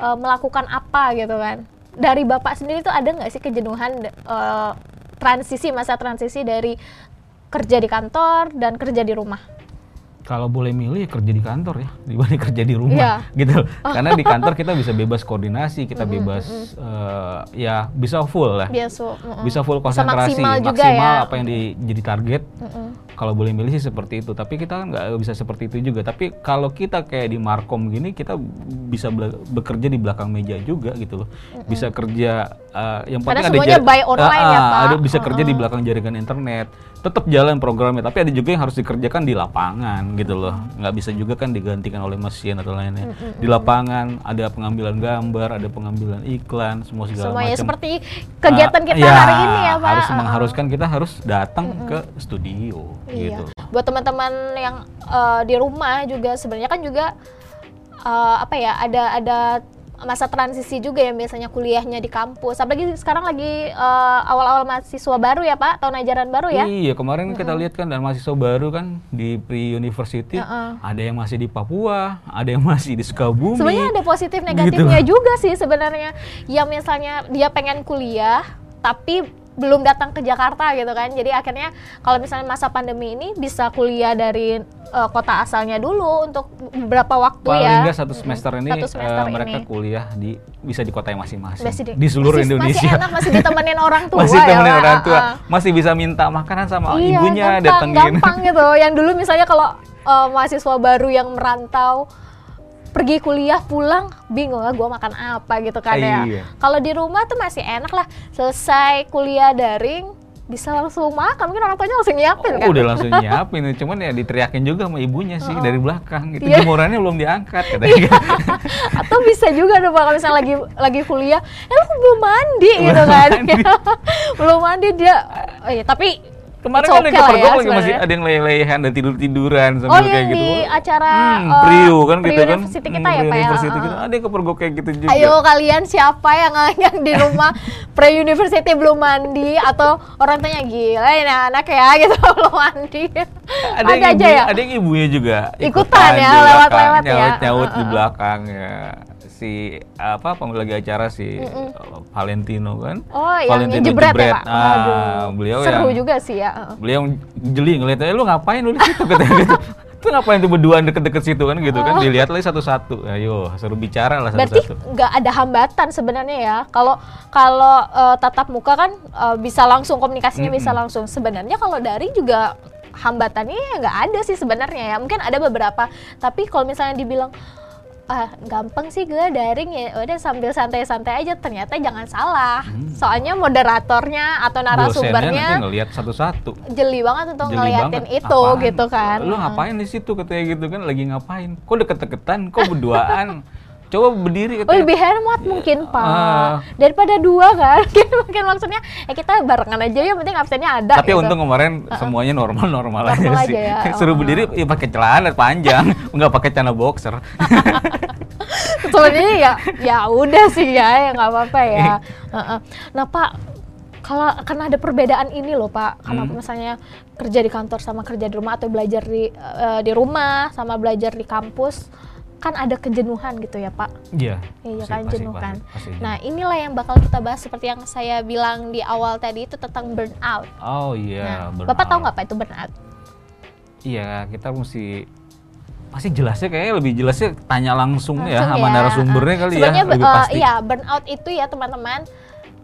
uh, 0.00 0.16
melakukan 0.16 0.64
apa 0.72 1.12
gitu 1.12 1.36
kan 1.36 1.68
dari 1.92 2.24
bapak 2.24 2.56
sendiri 2.56 2.80
tuh 2.80 2.92
ada 2.92 3.12
nggak 3.12 3.28
sih 3.28 3.42
kejenuhan 3.42 4.00
uh, 4.24 4.72
transisi 5.22 5.70
masa 5.70 5.94
transisi 5.94 6.42
dari 6.42 6.74
kerja 7.46 7.78
di 7.78 7.86
kantor 7.86 8.50
dan 8.58 8.74
kerja 8.74 9.06
di 9.06 9.14
rumah? 9.14 9.61
Kalau 10.22 10.46
boleh 10.46 10.70
milih 10.70 11.02
ya 11.02 11.08
kerja 11.10 11.32
di 11.34 11.42
kantor 11.42 11.82
ya 11.82 11.88
dibanding 12.08 12.40
kerja 12.40 12.62
di 12.62 12.74
rumah 12.78 12.98
yeah. 12.98 13.18
gitu. 13.34 13.66
Karena 13.96 14.10
di 14.14 14.24
kantor 14.24 14.52
kita 14.54 14.72
bisa 14.78 14.94
bebas 14.94 15.26
koordinasi, 15.26 15.90
kita 15.90 16.06
bebas 16.06 16.44
mm 16.46 16.54
-hmm. 16.54 16.82
uh, 16.82 17.40
ya 17.54 17.90
bisa 17.90 18.22
full 18.26 18.54
lah. 18.58 18.68
Biasa, 18.70 19.04
mm 19.04 19.18
-hmm. 19.18 19.44
Bisa 19.44 19.60
full 19.66 19.78
konsentrasi, 19.82 20.38
maksimal, 20.38 20.56
maksimal 20.62 21.12
ya. 21.18 21.24
apa 21.26 21.34
yang 21.38 21.46
di, 21.46 21.58
jadi 21.78 22.02
target. 22.02 22.42
Mm 22.58 22.68
-hmm 22.70 23.12
kalau 23.22 23.36
boleh 23.36 23.52
milih 23.52 23.72
sih 23.76 23.86
seperti 23.86 24.24
itu 24.24 24.32
tapi 24.32 24.56
kita 24.56 24.82
kan 24.82 24.86
nggak 24.90 25.20
bisa 25.20 25.32
seperti 25.36 25.68
itu 25.68 25.92
juga 25.92 26.02
tapi 26.02 26.32
kalau 26.40 26.72
kita 26.72 27.04
kayak 27.04 27.30
di 27.30 27.38
markom 27.38 27.92
gini 27.92 28.16
kita 28.16 28.34
bisa 28.88 29.12
bekerja 29.52 29.86
di 29.86 29.98
belakang 30.00 30.32
meja 30.32 30.56
juga 30.64 30.96
gitu 30.96 31.24
loh 31.24 31.28
bisa 31.68 31.92
kerja 31.92 32.50
uh, 32.72 33.04
yang 33.06 33.20
penting 33.22 33.52
Karena 33.52 33.78
ada 33.78 33.84
by 33.84 34.00
online 34.08 34.46
uh, 34.48 34.52
ya 34.52 34.60
pak 34.60 34.80
ada 34.82 34.96
bisa 34.98 35.18
kerja 35.20 35.42
uh 35.42 35.44
-uh. 35.44 35.50
di 35.50 35.54
belakang 35.54 35.80
jaringan 35.84 36.14
internet 36.16 36.66
tetap 37.02 37.26
jalan 37.26 37.58
programnya 37.58 38.06
tapi 38.06 38.22
ada 38.22 38.30
juga 38.30 38.54
yang 38.54 38.62
harus 38.62 38.78
dikerjakan 38.78 39.26
di 39.26 39.34
lapangan 39.34 40.14
gitu 40.14 40.38
loh. 40.38 40.54
Nggak 40.78 40.94
bisa 40.94 41.10
juga 41.10 41.34
kan 41.34 41.50
digantikan 41.50 42.00
oleh 42.06 42.14
mesin 42.14 42.62
atau 42.62 42.72
lainnya 42.78 43.10
di 43.42 43.46
lapangan 43.50 44.22
ada 44.22 44.46
pengambilan 44.48 44.96
gambar 45.02 45.48
ada 45.58 45.68
pengambilan 45.68 46.22
iklan 46.22 46.86
semua 46.86 47.10
segala 47.10 47.34
semuanya 47.34 47.54
macam 47.58 47.62
seperti 47.66 47.90
kegiatan 48.38 48.82
uh, 48.82 48.86
kita 48.86 49.02
ya, 49.02 49.12
hari 49.12 49.34
ini 49.34 49.58
ya 49.58 49.74
pak. 49.74 49.90
harus 49.90 50.08
mengharuskan 50.14 50.64
kita 50.70 50.86
harus 50.86 51.12
datang 51.26 51.66
ke 51.90 51.98
studio 52.22 52.94
iya. 53.10 53.34
gitu. 53.34 53.42
Buat 53.74 53.84
teman-teman 53.90 54.32
yang 54.54 54.76
uh, 55.10 55.42
di 55.42 55.54
rumah 55.58 56.06
juga 56.06 56.38
sebenarnya 56.38 56.70
kan 56.70 56.80
juga 56.80 57.18
uh, 58.06 58.36
apa 58.46 58.54
ya 58.54 58.72
ada 58.78 59.02
ada 59.18 59.38
masa 60.02 60.26
transisi 60.26 60.82
juga 60.82 61.02
yang 61.02 61.16
biasanya 61.18 61.48
kuliahnya 61.48 61.98
di 62.02 62.10
kampus. 62.10 62.58
Apalagi 62.58 62.90
sekarang 62.98 63.26
lagi 63.26 63.70
uh, 63.72 64.20
awal-awal 64.26 64.66
mahasiswa 64.66 65.16
baru 65.18 65.42
ya 65.46 65.54
Pak, 65.58 65.82
tahun 65.82 65.94
ajaran 66.02 66.28
baru 66.30 66.48
ya. 66.50 66.64
Iya, 66.66 66.92
kemarin 66.94 67.30
mm 67.30 67.34
-hmm. 67.34 67.40
kita 67.40 67.52
lihat 67.58 67.72
kan 67.74 67.86
dan 67.90 68.00
mahasiswa 68.02 68.34
baru 68.34 68.68
kan 68.70 68.98
di 69.10 69.38
Pri 69.42 69.74
University, 69.74 70.38
uh 70.38 70.44
-uh. 70.44 70.68
ada 70.82 71.00
yang 71.02 71.16
masih 71.18 71.36
di 71.38 71.48
Papua, 71.50 72.22
ada 72.26 72.48
yang 72.50 72.62
masih 72.62 72.98
di 72.98 73.04
Sukabumi. 73.06 73.58
Sebenarnya 73.58 73.90
ada 73.94 74.02
positif 74.02 74.40
negatifnya 74.42 75.00
gitu. 75.02 75.18
juga 75.18 75.32
sih 75.38 75.54
sebenarnya. 75.54 76.10
Yang 76.46 76.66
misalnya 76.70 77.14
dia 77.30 77.48
pengen 77.50 77.82
kuliah 77.82 78.44
tapi 78.82 79.41
belum 79.56 79.84
datang 79.84 80.16
ke 80.16 80.24
Jakarta 80.24 80.72
gitu 80.72 80.92
kan. 80.92 81.12
Jadi 81.12 81.30
akhirnya 81.32 81.70
kalau 82.00 82.18
misalnya 82.18 82.48
masa 82.48 82.72
pandemi 82.72 83.12
ini 83.12 83.36
bisa 83.36 83.68
kuliah 83.72 84.16
dari 84.16 84.60
uh, 84.92 85.08
kota 85.08 85.44
asalnya 85.44 85.76
dulu 85.80 86.28
untuk 86.28 86.52
beberapa 86.72 87.16
waktu 87.20 87.48
Paling 87.48 87.68
ya. 87.68 87.80
enggak 87.84 87.96
satu 87.96 88.14
semester 88.16 88.52
ini 88.60 88.70
satu 88.76 88.88
semester 88.92 89.24
uh, 89.24 89.32
mereka 89.32 89.56
ini. 89.60 89.66
kuliah 89.66 90.04
di 90.16 90.36
bisa 90.64 90.80
di 90.84 90.92
kota 90.92 91.12
yang 91.12 91.20
masing-masing. 91.24 91.64
Di, 91.68 91.92
di 91.96 92.08
seluruh 92.08 92.40
masih, 92.40 92.48
Indonesia. 92.48 92.80
masih 92.80 92.96
enak 92.96 93.10
masih 93.10 93.30
ditemenin 93.32 93.78
orang 93.88 94.04
tua 94.08 94.20
masih 94.24 94.38
ditemenin 94.38 94.72
ya, 94.72 94.80
orang 94.80 94.98
tua. 95.04 95.18
Uh, 95.18 95.32
masih 95.48 95.70
bisa 95.72 95.90
minta 95.92 96.24
makanan 96.28 96.66
sama 96.68 96.96
iya, 97.00 97.18
ibunya 97.18 97.44
gampang, 97.60 97.64
datengin. 97.92 97.96
gampang 98.20 98.36
gitu. 98.44 98.66
Yang 98.78 98.92
dulu 99.00 99.10
misalnya 99.16 99.46
kalau 99.48 99.68
uh, 100.06 100.26
mahasiswa 100.30 100.74
baru 100.78 101.08
yang 101.12 101.28
merantau 101.34 102.08
pergi 102.92 103.16
kuliah 103.24 103.64
pulang 103.64 104.12
bingung 104.28 104.60
lah 104.60 104.76
gue 104.76 104.88
makan 104.88 105.12
apa 105.16 105.54
gitu 105.64 105.80
kan 105.80 105.96
ya. 105.96 106.22
Iya. 106.28 106.42
Kalau 106.60 106.78
di 106.78 106.92
rumah 106.92 107.24
tuh 107.24 107.40
masih 107.40 107.64
enak 107.64 107.90
lah 107.90 108.06
selesai 108.36 109.08
kuliah 109.08 109.56
daring 109.56 110.22
bisa 110.52 110.68
langsung 110.74 111.08
makan 111.16 111.48
mungkin 111.48 111.64
orang 111.64 111.78
tuanya 111.80 111.96
langsung 111.96 112.16
nyiapin 112.18 112.52
oh, 112.52 112.58
kan 112.60 112.68
udah 112.68 112.84
langsung 112.92 113.10
nyiapin 113.14 113.62
cuman 113.78 113.96
ya 114.04 114.10
diteriakin 114.12 114.62
juga 114.66 114.84
sama 114.84 114.98
ibunya 115.00 115.40
sih 115.40 115.54
oh. 115.54 115.62
dari 115.64 115.78
belakang 115.80 116.34
gitu 116.36 116.44
yeah. 116.44 116.60
jemurannya 116.60 116.98
belum 117.00 117.16
diangkat 117.16 117.64
katanya 117.72 117.94
iya. 117.96 118.10
atau 119.00 119.18
bisa 119.24 119.48
juga 119.54 119.80
dong 119.80 119.94
kalau 119.96 120.12
misalnya 120.12 120.36
lagi 120.42 120.54
lagi 120.76 121.00
kuliah 121.08 121.40
eh 121.40 121.72
lu 121.72 121.94
belum 121.94 122.18
mandi 122.20 122.72
gitu 122.84 123.02
kan 123.08 123.30
mandi. 123.32 123.54
belum 124.42 124.58
mandi 124.58 124.88
dia 124.98 125.16
oh, 125.62 125.70
iya, 125.72 125.84
tapi 125.86 126.20
Kemarin 126.62 126.86
kan 126.86 127.02
okay 127.02 127.10
kepergok 127.10 127.42
ya, 127.42 127.58
lagi 127.58 127.70
masih 127.74 127.94
ada 127.98 128.10
yang 128.14 128.22
lelehan 128.22 128.78
dan 128.86 128.92
tidur-tiduran 128.94 129.70
sambil 129.82 129.98
oh, 129.98 130.06
kayak 130.06 130.26
gitu. 130.30 130.38
Oh, 130.38 130.46
di 130.46 130.70
acara 130.70 131.10
hmm, 131.10 131.50
uh, 131.50 131.62
Priu 131.66 131.98
kan 132.06 132.18
gitu 132.22 132.42
kan. 132.46 132.58
University 132.62 132.86
kita 132.86 132.98
hmm, 133.02 133.18
ya, 133.18 133.22
Pak 133.22 133.34
ya. 133.34 133.42
University 133.42 133.78
kita 133.82 133.96
ada 133.98 134.12
yang 134.14 134.24
kepergok 134.30 134.56
kayak 134.62 134.72
gitu 134.78 134.90
juga. 134.94 135.10
Ayo 135.10 135.32
kalian 135.42 135.82
siapa 135.90 136.30
yang 136.38 136.54
yang 136.78 136.96
di 137.02 137.12
rumah 137.18 137.50
pre 137.98 138.08
university 138.14 138.72
belum 138.78 138.94
mandi 138.94 139.58
atau 139.58 139.98
orang 140.22 140.38
tanya 140.38 140.62
gila 140.62 141.10
ini 141.18 141.34
anak 141.50 141.66
ya 141.66 141.88
gitu 142.06 142.14
belum 142.14 142.54
mandi. 142.54 143.02
Ada, 143.10 143.82
ada 143.82 144.06
aja 144.14 144.26
ibu, 144.30 144.36
ya. 144.38 144.42
Ada 144.46 144.58
yang 144.62 144.72
ibunya 144.78 145.06
juga 145.10 145.38
ikutan, 145.58 145.66
ikutan 145.66 146.10
ya 146.14 146.30
lewat-lewat 146.46 147.02
ya. 147.02 147.10
Nyaut-nyaut 147.10 147.58
uh, 147.58 147.66
uh, 147.66 147.74
di 147.74 147.82
belakang 147.90 148.40
ya 148.46 148.72
si 149.42 149.82
apa 149.98 150.38
pemilik 150.38 150.78
acara 150.78 151.10
si 151.10 151.42
mm 151.42 151.50
-mm. 151.50 152.00
Valentino 152.14 152.78
kan 152.78 153.02
oh 153.10 153.38
Valentino 153.50 153.82
yang 153.82 153.86
jebret, 153.90 154.14
jebret. 154.14 154.30
ya 154.30 154.34
pak 154.38 154.44
ah, 154.46 154.70
Aduh, 154.70 155.34
beliau 155.34 155.58
seru 155.66 155.90
yang, 155.90 155.98
juga 155.98 156.14
sih 156.22 156.38
ya 156.38 156.50
beliau 156.78 157.10
jeli 157.42 157.82
ngeliatnya 157.82 158.06
eh, 158.06 158.14
lu 158.14 158.22
ngapain 158.22 158.62
lu 158.62 158.78
di 158.78 158.80
situ 158.86 159.02
katanya 159.02 159.34
gitu 159.42 159.56
Itu 160.02 160.10
ngapain 160.10 160.42
tuh 160.42 160.50
berduaan 160.50 160.82
deket-deket 160.82 161.22
situ 161.22 161.46
kan 161.46 161.54
gitu 161.62 161.78
kan? 161.78 162.02
Dilihat 162.02 162.26
lagi 162.26 162.42
satu-satu. 162.42 163.06
Ayo, 163.06 163.54
suruh 163.54 163.78
bicara 163.78 164.18
lah 164.18 164.34
Berarti 164.34 164.58
satu-satu. 164.58 164.98
nggak 164.98 165.10
ada 165.14 165.30
hambatan 165.30 165.88
sebenarnya 165.94 166.38
ya. 166.42 166.56
Kalau 166.74 166.98
kalau 167.30 167.86
eh, 167.86 168.18
tatap 168.18 168.50
muka 168.50 168.74
kan 168.74 168.90
eh, 168.98 169.36
bisa 169.38 169.62
langsung 169.62 170.02
komunikasinya 170.02 170.50
bisa 170.50 170.74
Mm-mm. 170.74 170.80
langsung. 170.82 171.06
Sebenarnya 171.06 171.54
kalau 171.54 171.78
dari 171.78 172.10
juga 172.18 172.58
hambatannya 172.98 173.54
ya 173.54 173.74
nggak 173.78 173.96
ada 174.10 174.20
sih 174.26 174.34
sebenarnya 174.34 174.84
ya. 174.90 174.96
Mungkin 174.98 175.22
ada 175.22 175.38
beberapa. 175.38 175.86
Tapi 176.18 176.50
kalau 176.50 176.66
misalnya 176.66 176.98
dibilang 176.98 177.30
ah 178.04 178.28
gampang 178.42 178.90
sih 178.90 179.04
gue 179.04 179.26
daring 179.30 179.70
ya 179.70 179.94
udah 179.96 180.18
sambil 180.18 180.50
santai-santai 180.50 181.22
aja 181.22 181.32
ternyata 181.34 181.78
jangan 181.78 182.04
salah 182.04 182.60
Hmm. 182.62 182.90
soalnya 182.92 183.32
moderatornya 183.32 184.42
atau 184.42 184.60
nanti 184.60 184.78
narasumbernya 184.90 185.46
ngelihat 185.58 185.88
satu-satu. 185.90 186.50
jeli 186.68 187.00
banget 187.00 187.26
untuk 187.32 187.48
Jeli 187.48 187.58
ngeliatin 187.58 188.04
banget. 188.04 188.18
itu 188.18 188.38
Apaan? 188.42 188.60
gitu 188.60 188.84
kan 188.88 189.18
Lu 189.22 189.34
ngapain 189.34 189.74
di 189.74 189.86
situ 189.86 190.10
katanya 190.12 190.42
gitu 190.48 190.66
kan? 190.66 190.80
Lagi 190.82 191.02
ngapain? 191.04 191.50
Kok 191.58 191.76
deket-deketan? 191.78 192.40
Kok 192.48 192.62
berduaan? 192.70 193.26
Coba 193.92 194.08
berdiri 194.10 194.56
Oh 194.56 194.58
katanya. 194.64 194.78
lebih 194.80 194.96
hemat 194.96 195.40
mungkin 195.44 195.78
pak 195.86 196.00
Ah. 196.02 196.64
daripada 196.74 197.14
dua 197.18 197.52
kan 197.52 197.84
mungkin, 198.24 198.42
maksudnya 198.42 198.80
ya 199.04 199.12
kita 199.12 199.44
barengan 199.44 199.76
aja 199.78 200.00
ya 200.00 200.14
penting 200.14 200.32
absennya 200.34 200.70
ada 200.74 200.94
Tapi 200.96 201.12
gitu. 201.12 201.20
untung 201.20 201.38
kemarin 201.38 201.72
semuanya 201.94 202.32
normal-normal 202.32 203.02
Normal 203.04 203.12
aja 203.12 203.44
sih. 203.44 203.52
aja 203.52 203.60
ya. 203.60 203.92
Suruh 204.00 204.12
Oh. 204.12 204.18
berdiri 204.18 204.48
ya 204.50 204.64
pakai 204.64 204.88
celana 204.88 205.28
panjang, 205.32 205.84
nggak 206.16 206.30
pakai 206.30 206.50
celana 206.50 206.72
boxer. 206.72 207.20
sebenarnya 208.82 209.28
ya 209.34 209.52
ya 209.78 209.96
udah 210.06 210.46
sih 210.48 210.68
ya 210.70 210.88
ya 211.02 211.10
nggak 211.12 211.28
apa-apa 211.28 211.60
ya 211.62 211.94
Heeh. 212.30 212.58
nah 212.90 213.04
pak 213.06 213.28
kalau 214.02 214.34
karena 214.42 214.66
ada 214.66 214.76
perbedaan 214.76 215.28
ini 215.30 215.52
loh 215.52 215.68
pak 215.68 216.02
karena 216.02 216.22
Hmm. 216.22 216.34
misalnya 216.34 216.72
kerja 217.14 217.38
di 217.38 217.48
kantor 217.48 217.78
sama 217.78 218.02
kerja 218.02 218.26
di 218.26 218.34
rumah 218.34 218.56
atau 218.56 218.66
belajar 218.66 219.02
di 219.02 219.30
eh, 219.30 219.80
di 219.80 219.92
rumah 219.92 220.50
sama 220.50 220.74
belajar 220.74 221.12
di 221.12 221.22
kampus 221.24 221.86
kan 222.42 222.58
ada 222.58 222.74
kejenuhan 222.74 223.38
gitu 223.38 223.56
ya 223.56 223.70
pak 223.70 223.86
Iya. 224.10 224.42
Iya 224.60 224.82
pasti, 224.82 224.90
kan 224.90 225.00
pasti, 225.00 225.14
jenuh 225.14 225.34
kan. 225.34 225.54
pasti, 225.62 225.90
pasti 225.94 226.02
Nah 226.02 226.14
inilah 226.18 226.58
yang 226.58 226.72
bakal 226.74 226.98
kita 226.98 227.18
bahas 227.18 227.38
seperti 227.38 227.70
yang 227.70 227.80
saya 227.86 228.20
bilang 228.20 228.68
di 228.68 228.82
awal 228.82 229.16
tadi 229.16 229.46
itu 229.46 229.54
tentang 229.54 229.94
burnout. 229.94 230.50
Oh 230.58 230.92
iya. 230.92 231.48
Nah, 231.48 231.64
Bapak 231.64 231.86
tahu 231.86 232.02
nggak 232.02 232.14
pak 232.14 232.24
itu 232.26 232.34
burnout? 232.34 232.70
Iya, 233.82 234.26
kita 234.26 234.50
mesti 234.50 235.06
pasti 235.92 236.08
jelasnya 236.08 236.48
kayaknya 236.48 236.74
lebih 236.80 236.92
jelasnya 236.96 237.28
tanya 237.44 237.76
langsung, 237.76 238.24
ya 238.24 238.40
Langsung 238.40 238.56
sama 238.56 238.66
ya. 238.66 238.72
narasumbernya 238.74 239.36
kali 239.38 239.52
Sebenarnya 239.54 239.76
ya 239.76 239.86
lebih 239.86 240.02
pasti. 240.02 240.32
iya 240.34 240.52
burnout 240.58 241.04
itu 241.06 241.28
ya 241.30 241.44
teman-teman 241.46 242.00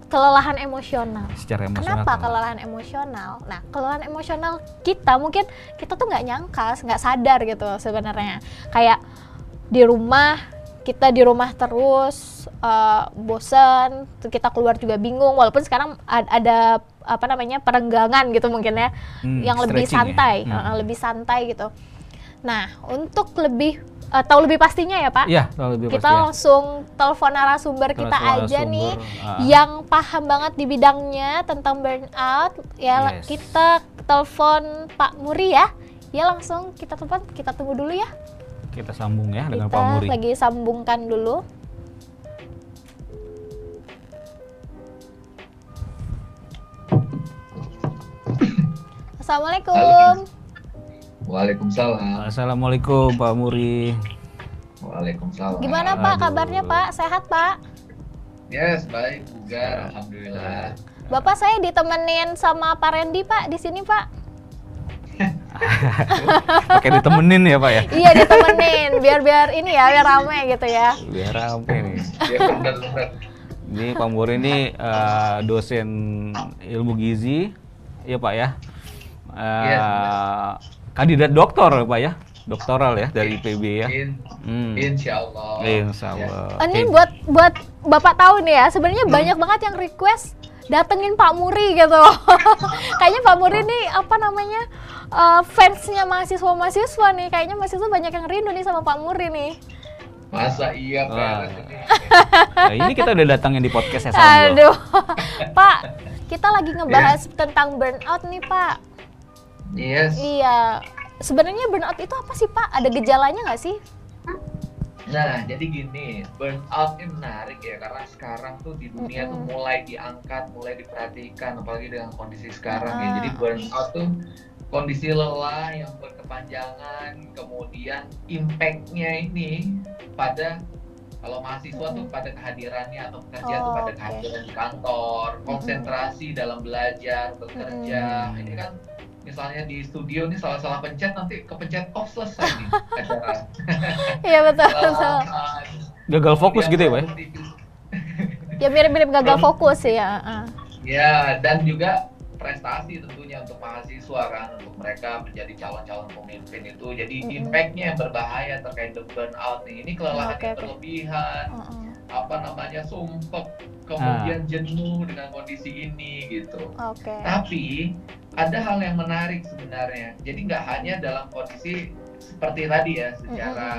kelelahan 0.09 0.57
emosional. 0.57 1.29
Secara 1.37 1.69
emosional. 1.69 2.01
Kenapa 2.01 2.13
kelelahan 2.17 2.59
emosional? 2.59 3.31
Nah, 3.45 3.61
kelelahan 3.69 4.03
emosional 4.03 4.53
kita 4.81 5.21
mungkin 5.21 5.45
kita 5.77 5.95
tuh 5.95 6.09
nggak 6.09 6.25
nyangka, 6.25 6.67
nggak 6.81 6.97
sadar 6.99 7.39
gitu 7.45 7.69
sebenarnya. 7.77 8.41
Kayak 8.73 9.05
di 9.69 9.83
rumah 9.83 10.37
kita 10.81 11.13
di 11.13 11.21
rumah 11.21 11.53
terus 11.53 12.49
eh, 12.59 13.05
bosan, 13.15 14.09
kita 14.19 14.49
keluar 14.49 14.75
juga 14.75 14.97
bingung. 14.97 15.37
Walaupun 15.37 15.61
sekarang 15.61 16.01
ad- 16.03 16.27
ada 16.27 16.81
apa 17.05 17.25
namanya 17.25 17.61
perenggangan 17.61 18.33
gitu 18.33 18.49
mungkin 18.49 18.73
ya, 18.75 18.89
Hmm, 19.21 19.41
yang 19.43 19.57
lebih 19.59 19.85
ya. 19.85 19.93
santai, 19.95 20.43
Hmm. 20.43 20.57
eh, 20.57 20.75
lebih 20.77 20.97
santai 20.97 21.41
gitu. 21.47 21.69
Nah, 22.41 22.67
untuk 22.89 23.37
lebih 23.37 23.79
eh, 24.09 24.25
tahu 24.25 24.41
lebih 24.43 24.57
pastinya 24.57 24.97
ya 24.97 25.13
Pak, 25.13 25.29
Iya, 25.29 25.53
tahu 25.53 25.77
lebih 25.77 25.87
kita 25.91 26.01
pasti 26.01 26.09
ya. 26.11 26.25
langsung 26.25 26.65
telepon 26.97 27.31
narasumber 27.31 27.91
kita 27.93 28.09
Narasumber, 28.11 28.45
aja 28.49 28.61
nih 28.65 28.91
ah. 29.21 29.39
yang 29.45 29.71
paham 29.85 30.25
banget 30.25 30.53
di 30.55 30.65
bidangnya 30.65 31.45
tentang 31.45 31.79
burnout 31.79 32.53
ya 32.75 33.13
Yes. 33.13 33.29
kita 33.29 33.69
telepon 34.03 34.65
Pak 34.91 35.13
Muri 35.15 35.53
ya 35.53 35.69
ya 36.09 36.25
langsung 36.25 36.73
kita 36.73 36.97
telepon 36.97 37.21
kita 37.31 37.53
tunggu 37.53 37.77
dulu 37.77 37.93
ya 37.93 38.09
Kita 38.79 38.95
sambung 38.95 39.35
ya 39.35 39.51
dengan 39.51 39.67
kita 39.67 39.75
Pak 39.75 39.83
Muri. 39.91 40.07
lagi 40.07 40.31
sambungkan 40.39 41.11
dulu 41.11 41.43
Assalamualaikum 49.19 50.25
Waalaikumsalam. 51.29 52.25
Assalamualaikum 52.25 53.13
Pak 53.21 53.33
Muri. 53.37 53.93
Waalaikumsalam. 54.81 55.61
gimana 55.61 55.93
Pak 55.93 56.15
Aduh. 56.17 56.21
kabarnya 56.25 56.63
Pak 56.65 56.87
sehat 56.97 57.29
Pak 57.29 57.61
Yes, 58.49 58.89
baik, 58.89 59.29
bugar, 59.29 59.93
alhamdulillah. 59.93 60.73
Bapak 61.13 61.37
saya 61.37 61.61
ditemenin 61.61 62.33
sama 62.33 62.73
Pak 62.81 62.97
Randy 62.97 63.21
Pak 63.21 63.53
di 63.53 63.61
sini 63.61 63.85
Pak 63.85 64.09
Pakai 66.71 66.91
ditemenin 66.93 67.43
ya 67.45 67.57
Pak 67.57 67.71
ya. 67.71 67.83
Iya 67.89 68.11
ditemenin 68.17 68.91
biar 68.99 69.21
biar 69.21 69.49
ini 69.53 69.71
ya 69.71 69.85
biar 69.89 70.07
rame 70.07 70.39
gitu 70.49 70.67
ya. 70.67 70.89
Biar 71.05 71.33
rame 71.33 71.75
nih. 71.75 71.97
Ya. 72.29 72.39
Ini 73.69 73.87
Pak 73.93 74.09
Muri 74.09 74.35
ini 74.37 74.57
eh, 74.71 75.37
dosen 75.45 75.89
ilmu 76.59 76.97
gizi, 76.97 77.53
ya 78.03 78.17
Pak 78.17 78.33
ya. 78.33 78.49
Eh, 79.31 79.65
Iya, 79.69 79.87
kandidat 80.93 81.31
doktor 81.31 81.85
Pak 81.85 81.99
ya, 82.01 82.13
doktoral 82.45 82.97
ya 82.97 83.13
dari 83.13 83.37
IPB 83.37 83.65
ya. 83.79 83.89
In, 83.89 84.17
Hmm. 84.39 84.73
insya 84.73 85.21
Allah. 85.21 85.61
Insya 85.61 86.17
Ya. 86.17 86.27
Allah. 86.27 86.65
Ini 86.65 86.89
buat 86.89 87.11
buat 87.29 87.53
Bapak 87.81 88.17
tahu 88.17 88.41
nih 88.41 88.57
ya, 88.57 88.67
sebenarnya 88.69 89.05
banyak 89.07 89.37
banget 89.37 89.61
yang 89.65 89.77
request 89.77 90.33
datengin 90.69 91.17
Pak 91.17 91.33
Muri 91.35 91.75
gitu. 91.75 92.03
Kayaknya 93.01 93.21
Pak 93.25 93.37
Muri 93.41 93.61
nih 93.65 93.85
apa 93.93 94.15
namanya 94.21 94.63
eh, 95.11 95.41
fansnya 95.45 96.05
mahasiswa-mahasiswa 96.05 97.09
nih. 97.17 97.29
Kayaknya 97.33 97.57
mahasiswa 97.57 97.89
banyak 97.89 98.13
yang 98.13 98.27
rindu 98.29 98.51
nih 98.53 98.65
sama 98.65 98.85
Pak 98.85 98.97
Muri 99.01 99.29
nih. 99.33 99.53
Masa 100.29 100.77
iya. 100.77 101.09
Pak? 101.09 101.41
ini? 101.49 101.77
Nah, 102.59 102.75
ini 102.75 102.93
kita 102.93 103.17
udah 103.17 103.27
datangin 103.39 103.63
di 103.65 103.71
podcast 103.73 104.11
ya 104.11 104.13
Sambal. 104.13 104.53
Aduh, 104.53 104.77
Pak, 105.59 105.79
kita 106.29 106.49
lagi 106.53 106.75
ngebahas 106.77 107.21
tentang 107.33 107.81
burnout 107.81 108.23
nih 108.29 108.43
Pak. 108.45 108.75
Yes. 109.73 110.19
Iya, 110.19 110.83
sebenarnya 111.23 111.71
burnout 111.73 111.97
itu 111.97 112.13
apa 112.13 112.33
sih 112.37 112.51
Pak? 112.51 112.69
Ada 112.77 112.89
gejalanya 112.93 113.41
nggak 113.49 113.61
sih? 113.63 113.77
Nah, 115.09 115.41
jadi 115.49 115.65
gini, 115.65 116.21
burnout 116.37 117.01
ini 117.01 117.09
menarik 117.17 117.65
ya 117.65 117.81
karena 117.81 118.05
sekarang 118.05 118.55
tuh 118.61 118.77
di 118.77 118.93
dunia 118.93 119.25
tuh 119.25 119.41
Mm-mm. 119.41 119.49
mulai 119.49 119.81
diangkat, 119.89 120.53
mulai 120.53 120.77
diperhatikan 120.77 121.65
apalagi 121.65 121.89
dengan 121.89 122.13
kondisi 122.13 122.53
sekarang 122.53 122.93
ya. 122.93 123.09
Ah. 123.09 123.15
Jadi 123.17 123.29
burnout 123.41 123.87
tuh 123.97 124.09
kondisi 124.69 125.09
lelah 125.09 125.73
yang 125.73 125.93
berkepanjangan, 125.97 127.33
kemudian 127.33 128.05
impact-nya 128.29 129.33
ini 129.33 129.81
pada 130.13 130.61
kalau 131.19 131.43
mahasiswa 131.43 131.89
tuh 131.99 132.07
pada 132.13 132.31
kehadirannya 132.31 133.01
atau 133.11 133.19
pekerja 133.27 133.55
tuh 133.59 133.71
Oh, 133.73 133.77
pada 133.81 133.91
oke. 133.91 133.99
kehadiran 133.99 134.43
di 134.45 134.53
kantor, 134.55 135.29
konsentrasi 135.43 136.27
dalam 136.37 136.61
belajar, 136.63 137.33
bekerja. 137.41 138.29
Mm-mm. 138.31 138.41
Ini 138.45 138.53
kan 138.55 138.71
misalnya 139.29 139.63
di 139.69 139.85
studio 139.85 140.25
nih 140.27 140.39
salah-salah 140.41 140.81
pencet 140.81 141.13
nanti 141.13 141.45
kepencet 141.45 141.93
off 141.93 142.09
selesai 142.17 142.49
nih 142.49 142.69
acara. 143.01 143.33
Iya 144.25 144.41
betul 144.49 144.69
betul. 144.73 144.93
Kelelahan, 144.97 145.67
Gagal 146.09 146.35
fokus 146.41 146.65
gitu 146.67 146.81
ya 146.81 146.91
Pak? 146.91 147.01
ya? 147.05 147.09
Ya 148.59 148.69
mirip-mirip 148.73 149.13
gagal 149.13 149.37
fokus 149.39 149.85
sih 149.85 149.95
ya. 149.95 150.25
Ya, 150.83 151.37
dan 151.45 151.63
juga 151.63 152.09
prestasi 152.39 153.03
tentunya 153.03 153.43
untuk 153.43 153.59
mahasiswa 153.59 154.23
kan, 154.31 154.47
untuk 154.57 154.75
mereka 154.79 155.21
menjadi 155.27 155.53
calon-calon 155.59 156.07
pemimpin 156.15 156.63
itu. 156.65 156.87
Jadi 156.95 157.17
Mm-mm. 157.23 157.39
impact-nya 157.45 157.85
yang 157.93 157.99
berbahaya 157.99 158.57
terkait 158.63 158.95
dengan 158.95 159.11
burnout 159.13 159.61
nih. 159.67 159.77
Ini 159.85 159.93
kelelahan 159.99 160.33
Oke, 160.33 160.47
yang 160.47 160.57
berlebihan, 160.57 161.47
Heeh. 161.51 161.88
Apa 162.09 162.41
namanya 162.41 162.83
sumpek, 162.85 163.47
kemudian 163.85 164.41
Ah. 164.43 164.49
jenuh 164.49 165.05
dengan 165.05 165.29
kondisi 165.29 165.89
ini 165.89 166.25
gitu. 166.27 166.73
Oke. 166.75 167.13
Tapi 167.21 167.93
ada 168.35 168.59
hal 168.59 168.81
yang 168.81 168.97
menarik 168.97 169.45
sebenarnya. 169.45 170.17
Jadi 170.25 170.41
nggak 170.45 170.63
hanya 170.65 170.95
dalam 170.99 171.29
kondisi 171.29 171.93
seperti 172.19 172.67
tadi 172.67 172.93
ya, 172.99 173.13
secara 173.15 173.71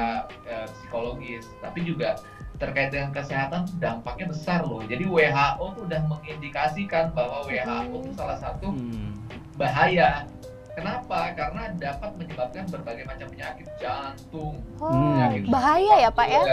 eh, 0.45 0.67
psikologis, 0.71 1.45
tapi 1.59 1.83
juga 1.83 2.17
terkait 2.59 2.91
dengan 2.91 3.15
kesehatan 3.15 3.63
dampaknya 3.79 4.27
besar 4.27 4.61
loh. 4.61 4.83
Jadi 4.83 5.07
WHO 5.07 5.65
tuh 5.73 5.83
udah 5.87 6.01
mengindikasikan 6.05 7.15
bahwa 7.15 7.47
WHO 7.47 7.77
itu 7.97 8.11
salah 8.13 8.35
satu 8.35 8.75
Hmm. 8.75 9.15
bahaya. 9.55 10.27
Kenapa? 10.69 11.35
Karena 11.35 11.75
dapat 11.75 12.15
menyebabkan 12.15 12.63
berbagai 12.67 13.03
macam 13.03 13.27
penyakit 13.27 13.67
jantung, 13.79 14.63
Oh, 14.79 14.87
penyakit 14.87 15.51
bahaya 15.51 16.07
ya 16.07 16.09
Pak 16.09 16.27
ya? 16.29 16.43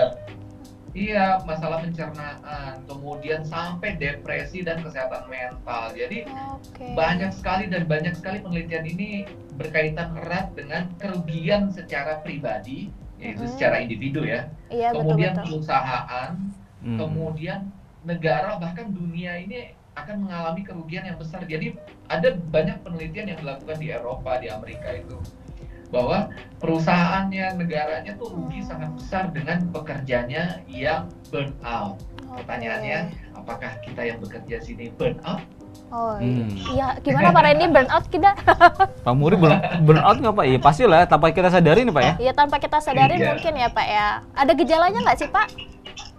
Iya, 0.97 1.45
masalah 1.45 1.85
pencernaan, 1.85 2.81
kemudian 2.89 3.45
sampai 3.45 4.01
depresi 4.01 4.65
dan 4.65 4.81
kesehatan 4.81 5.29
mental. 5.29 5.93
Jadi 5.93 6.25
Oke. 6.57 6.97
banyak 6.97 7.37
sekali 7.37 7.69
dan 7.69 7.85
banyak 7.85 8.17
sekali 8.17 8.41
penelitian 8.41 8.89
ini 8.89 9.29
berkaitan 9.61 10.17
erat 10.17 10.57
dengan 10.57 10.89
kerugian 10.97 11.69
secara 11.69 12.25
pribadi, 12.25 12.89
yaitu 13.21 13.45
Mm-mm. 13.45 13.53
secara 13.53 13.85
individu 13.85 14.25
ya. 14.25 14.49
Iya 14.73 14.97
betul 14.97 15.05
kemudian 15.05 15.33
betul. 15.37 15.45
perusahaan, 15.45 16.33
Hmm. 16.81 16.97
kemudian 17.01 17.61
negara 18.07 18.57
bahkan 18.57 18.89
dunia 18.93 19.37
ini 19.37 19.77
akan 19.97 20.29
mengalami 20.29 20.65
kerugian 20.65 21.05
yang 21.09 21.21
besar. 21.21 21.45
Jadi 21.45 21.77
ada 22.09 22.37
banyak 22.37 22.81
penelitian 22.85 23.37
yang 23.37 23.39
dilakukan 23.45 23.77
di 23.81 23.89
Eropa, 23.93 24.41
di 24.41 24.49
Amerika 24.49 24.93
itu 24.97 25.17
bahwa 25.89 26.31
perusahaannya, 26.59 27.61
negaranya 27.61 28.13
tuh 28.19 28.33
rugi 28.35 28.63
sangat 28.63 28.91
besar 28.97 29.31
dengan 29.31 29.65
pekerjanya 29.71 30.61
yang 30.67 31.07
burn 31.31 31.53
out. 31.63 32.01
Pertanyaannya, 32.27 33.15
apakah 33.33 33.79
kita 33.81 34.03
yang 34.05 34.19
bekerja 34.21 34.61
sini 34.61 34.93
burn 34.95 35.17
out? 35.25 35.43
Oh 35.87 36.19
iya. 36.19 36.43
hmm. 36.43 36.51
iya, 36.75 36.87
gimana 36.99 37.31
Pak 37.31 37.43
Randy 37.47 37.67
burn 37.71 37.89
out 37.95 38.07
kita? 38.11 38.31
Pak 39.07 39.15
Muri 39.15 39.39
burn, 39.39 39.55
burn 39.87 40.03
out 40.03 40.19
nggak 40.19 40.35
Pak? 40.35 40.45
Iya 40.51 40.59
pastilah, 40.59 41.01
tanpa 41.07 41.31
kita 41.31 41.49
sadari 41.49 41.87
nih 41.87 41.95
Pak 41.95 42.03
ya? 42.03 42.15
Iya 42.19 42.33
tanpa 42.35 42.57
kita 42.59 42.79
sadari 42.83 43.17
iya. 43.23 43.31
mungkin 43.33 43.55
ya 43.55 43.69
Pak 43.71 43.87
ya. 43.87 44.09
Ada 44.35 44.53
gejalanya 44.59 44.99
nggak 45.07 45.19
sih 45.23 45.29
Pak? 45.31 45.76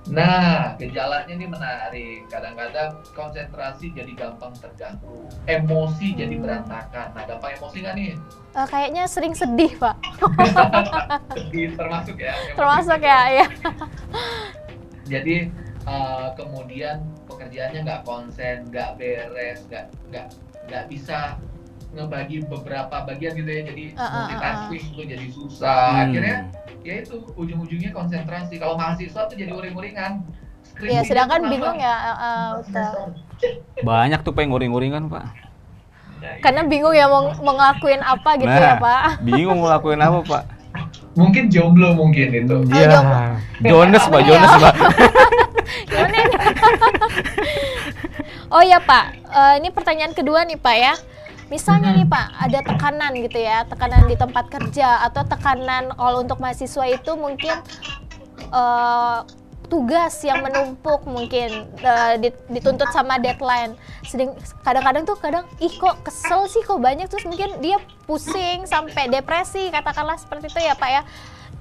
Nah, 0.08 0.80
gejalanya 0.80 1.28
ini 1.28 1.48
menarik. 1.52 2.32
Kadang-kadang 2.32 3.04
konsentrasi 3.12 3.92
jadi 3.92 4.12
gampang 4.16 4.56
terganggu, 4.56 5.28
emosi 5.44 6.16
jadi 6.16 6.36
berantakan. 6.40 7.12
Nah, 7.12 7.24
gampang 7.28 7.60
emosi 7.60 7.78
nggak 7.84 7.96
nih? 8.00 8.12
Uh, 8.56 8.68
kayaknya 8.72 9.04
sering 9.04 9.36
sedih, 9.36 9.76
Pak. 9.76 9.96
sedih 11.36 11.76
termasuk 11.76 12.18
ya. 12.24 12.34
Termasuk 12.56 13.00
ya, 13.04 13.20
ya. 13.44 13.48
jadi 15.12 15.52
uh, 15.84 16.32
kemudian 16.40 17.04
pekerjaannya 17.28 17.84
nggak 17.84 18.02
konsen, 18.08 18.64
nggak 18.72 18.96
beres, 18.96 19.68
nggak 19.68 19.92
nggak 20.12 20.28
nggak 20.68 20.84
bisa 20.92 21.40
ngebagi 21.98 22.46
beberapa 22.46 22.96
bagian 23.10 23.34
gitu 23.34 23.50
ya. 23.50 23.62
Jadi 23.66 23.84
uh, 23.98 24.02
uh, 24.02 24.12
multitasking 24.14 24.86
uh, 24.86 24.88
uh. 24.88 24.96
tuh 24.96 25.06
jadi 25.10 25.28
susah. 25.34 25.82
Hmm. 25.90 26.04
Akhirnya 26.06 26.38
ya 26.86 26.94
itu 27.04 27.16
ujung-ujungnya 27.36 27.92
konsentrasi 27.92 28.56
kalau 28.62 28.80
mahasiswa 28.80 29.28
tuh 29.28 29.36
jadi 29.36 29.52
uring-uringan 29.52 30.24
Iya, 30.78 31.02
sedangkan 31.02 31.50
bingung 31.50 31.74
ya, 31.82 31.96
uh, 32.14 32.62
Banyak 33.82 34.22
tuh 34.22 34.30
pengen 34.30 34.54
uring-uringan, 34.54 35.10
Pak. 35.10 35.26
Ya, 36.22 36.38
Karena 36.38 36.62
bingung 36.70 36.94
ya 36.94 37.10
mau, 37.10 37.34
mau 37.42 37.58
ngelakuin 37.58 38.02
apa 38.06 38.38
gitu 38.38 38.46
ya, 38.46 38.62
nah, 38.62 38.74
ya, 38.78 38.78
Pak. 38.78 39.02
Bingung 39.26 39.58
mau 39.58 39.74
ngelakuin 39.74 40.02
apa, 40.06 40.20
Pak. 40.22 40.44
Mungkin 41.18 41.50
jomblo 41.50 41.98
mungkin 41.98 42.30
itu. 42.30 42.56
Iya. 42.70 42.94
Oh, 42.94 43.26
Jonas, 43.66 44.06
Pak, 44.06 44.22
Jonas, 44.22 44.52
ya? 44.54 44.60
Pak. 44.70 44.76
oh 48.54 48.62
ya, 48.62 48.78
Pak. 48.78 49.06
Uh, 49.34 49.54
ini 49.58 49.74
pertanyaan 49.74 50.14
kedua 50.14 50.46
nih, 50.46 50.62
Pak 50.62 50.76
ya 50.78 50.94
Misalnya 51.48 51.96
nih 51.96 52.04
Pak, 52.04 52.28
ada 52.44 52.60
tekanan 52.60 53.12
gitu 53.24 53.40
ya, 53.40 53.64
tekanan 53.64 54.04
di 54.12 54.20
tempat 54.20 54.52
kerja 54.52 55.08
atau 55.08 55.24
tekanan 55.24 55.96
kalau 55.96 56.20
untuk 56.20 56.44
mahasiswa 56.44 56.84
itu 56.92 57.16
mungkin 57.16 57.56
uh, 58.52 59.24
tugas 59.72 60.24
yang 60.24 60.44
menumpuk 60.44 61.04
mungkin 61.08 61.72
uh, 61.84 62.20
dituntut 62.52 62.92
sama 62.92 63.16
deadline. 63.20 63.76
Sedang 64.04 64.36
kadang-kadang 64.64 65.04
tuh 65.08 65.16
kadang 65.20 65.48
ih 65.64 65.72
kok 65.76 66.04
kesel 66.04 66.52
sih 66.52 66.64
kok 66.64 66.84
banyak 66.84 67.08
terus 67.08 67.24
mungkin 67.24 67.60
dia 67.64 67.80
pusing 68.08 68.68
sampai 68.68 69.08
depresi 69.08 69.72
katakanlah 69.72 70.20
seperti 70.20 70.52
itu 70.52 70.60
ya 70.68 70.76
Pak 70.76 70.90
ya. 70.92 71.02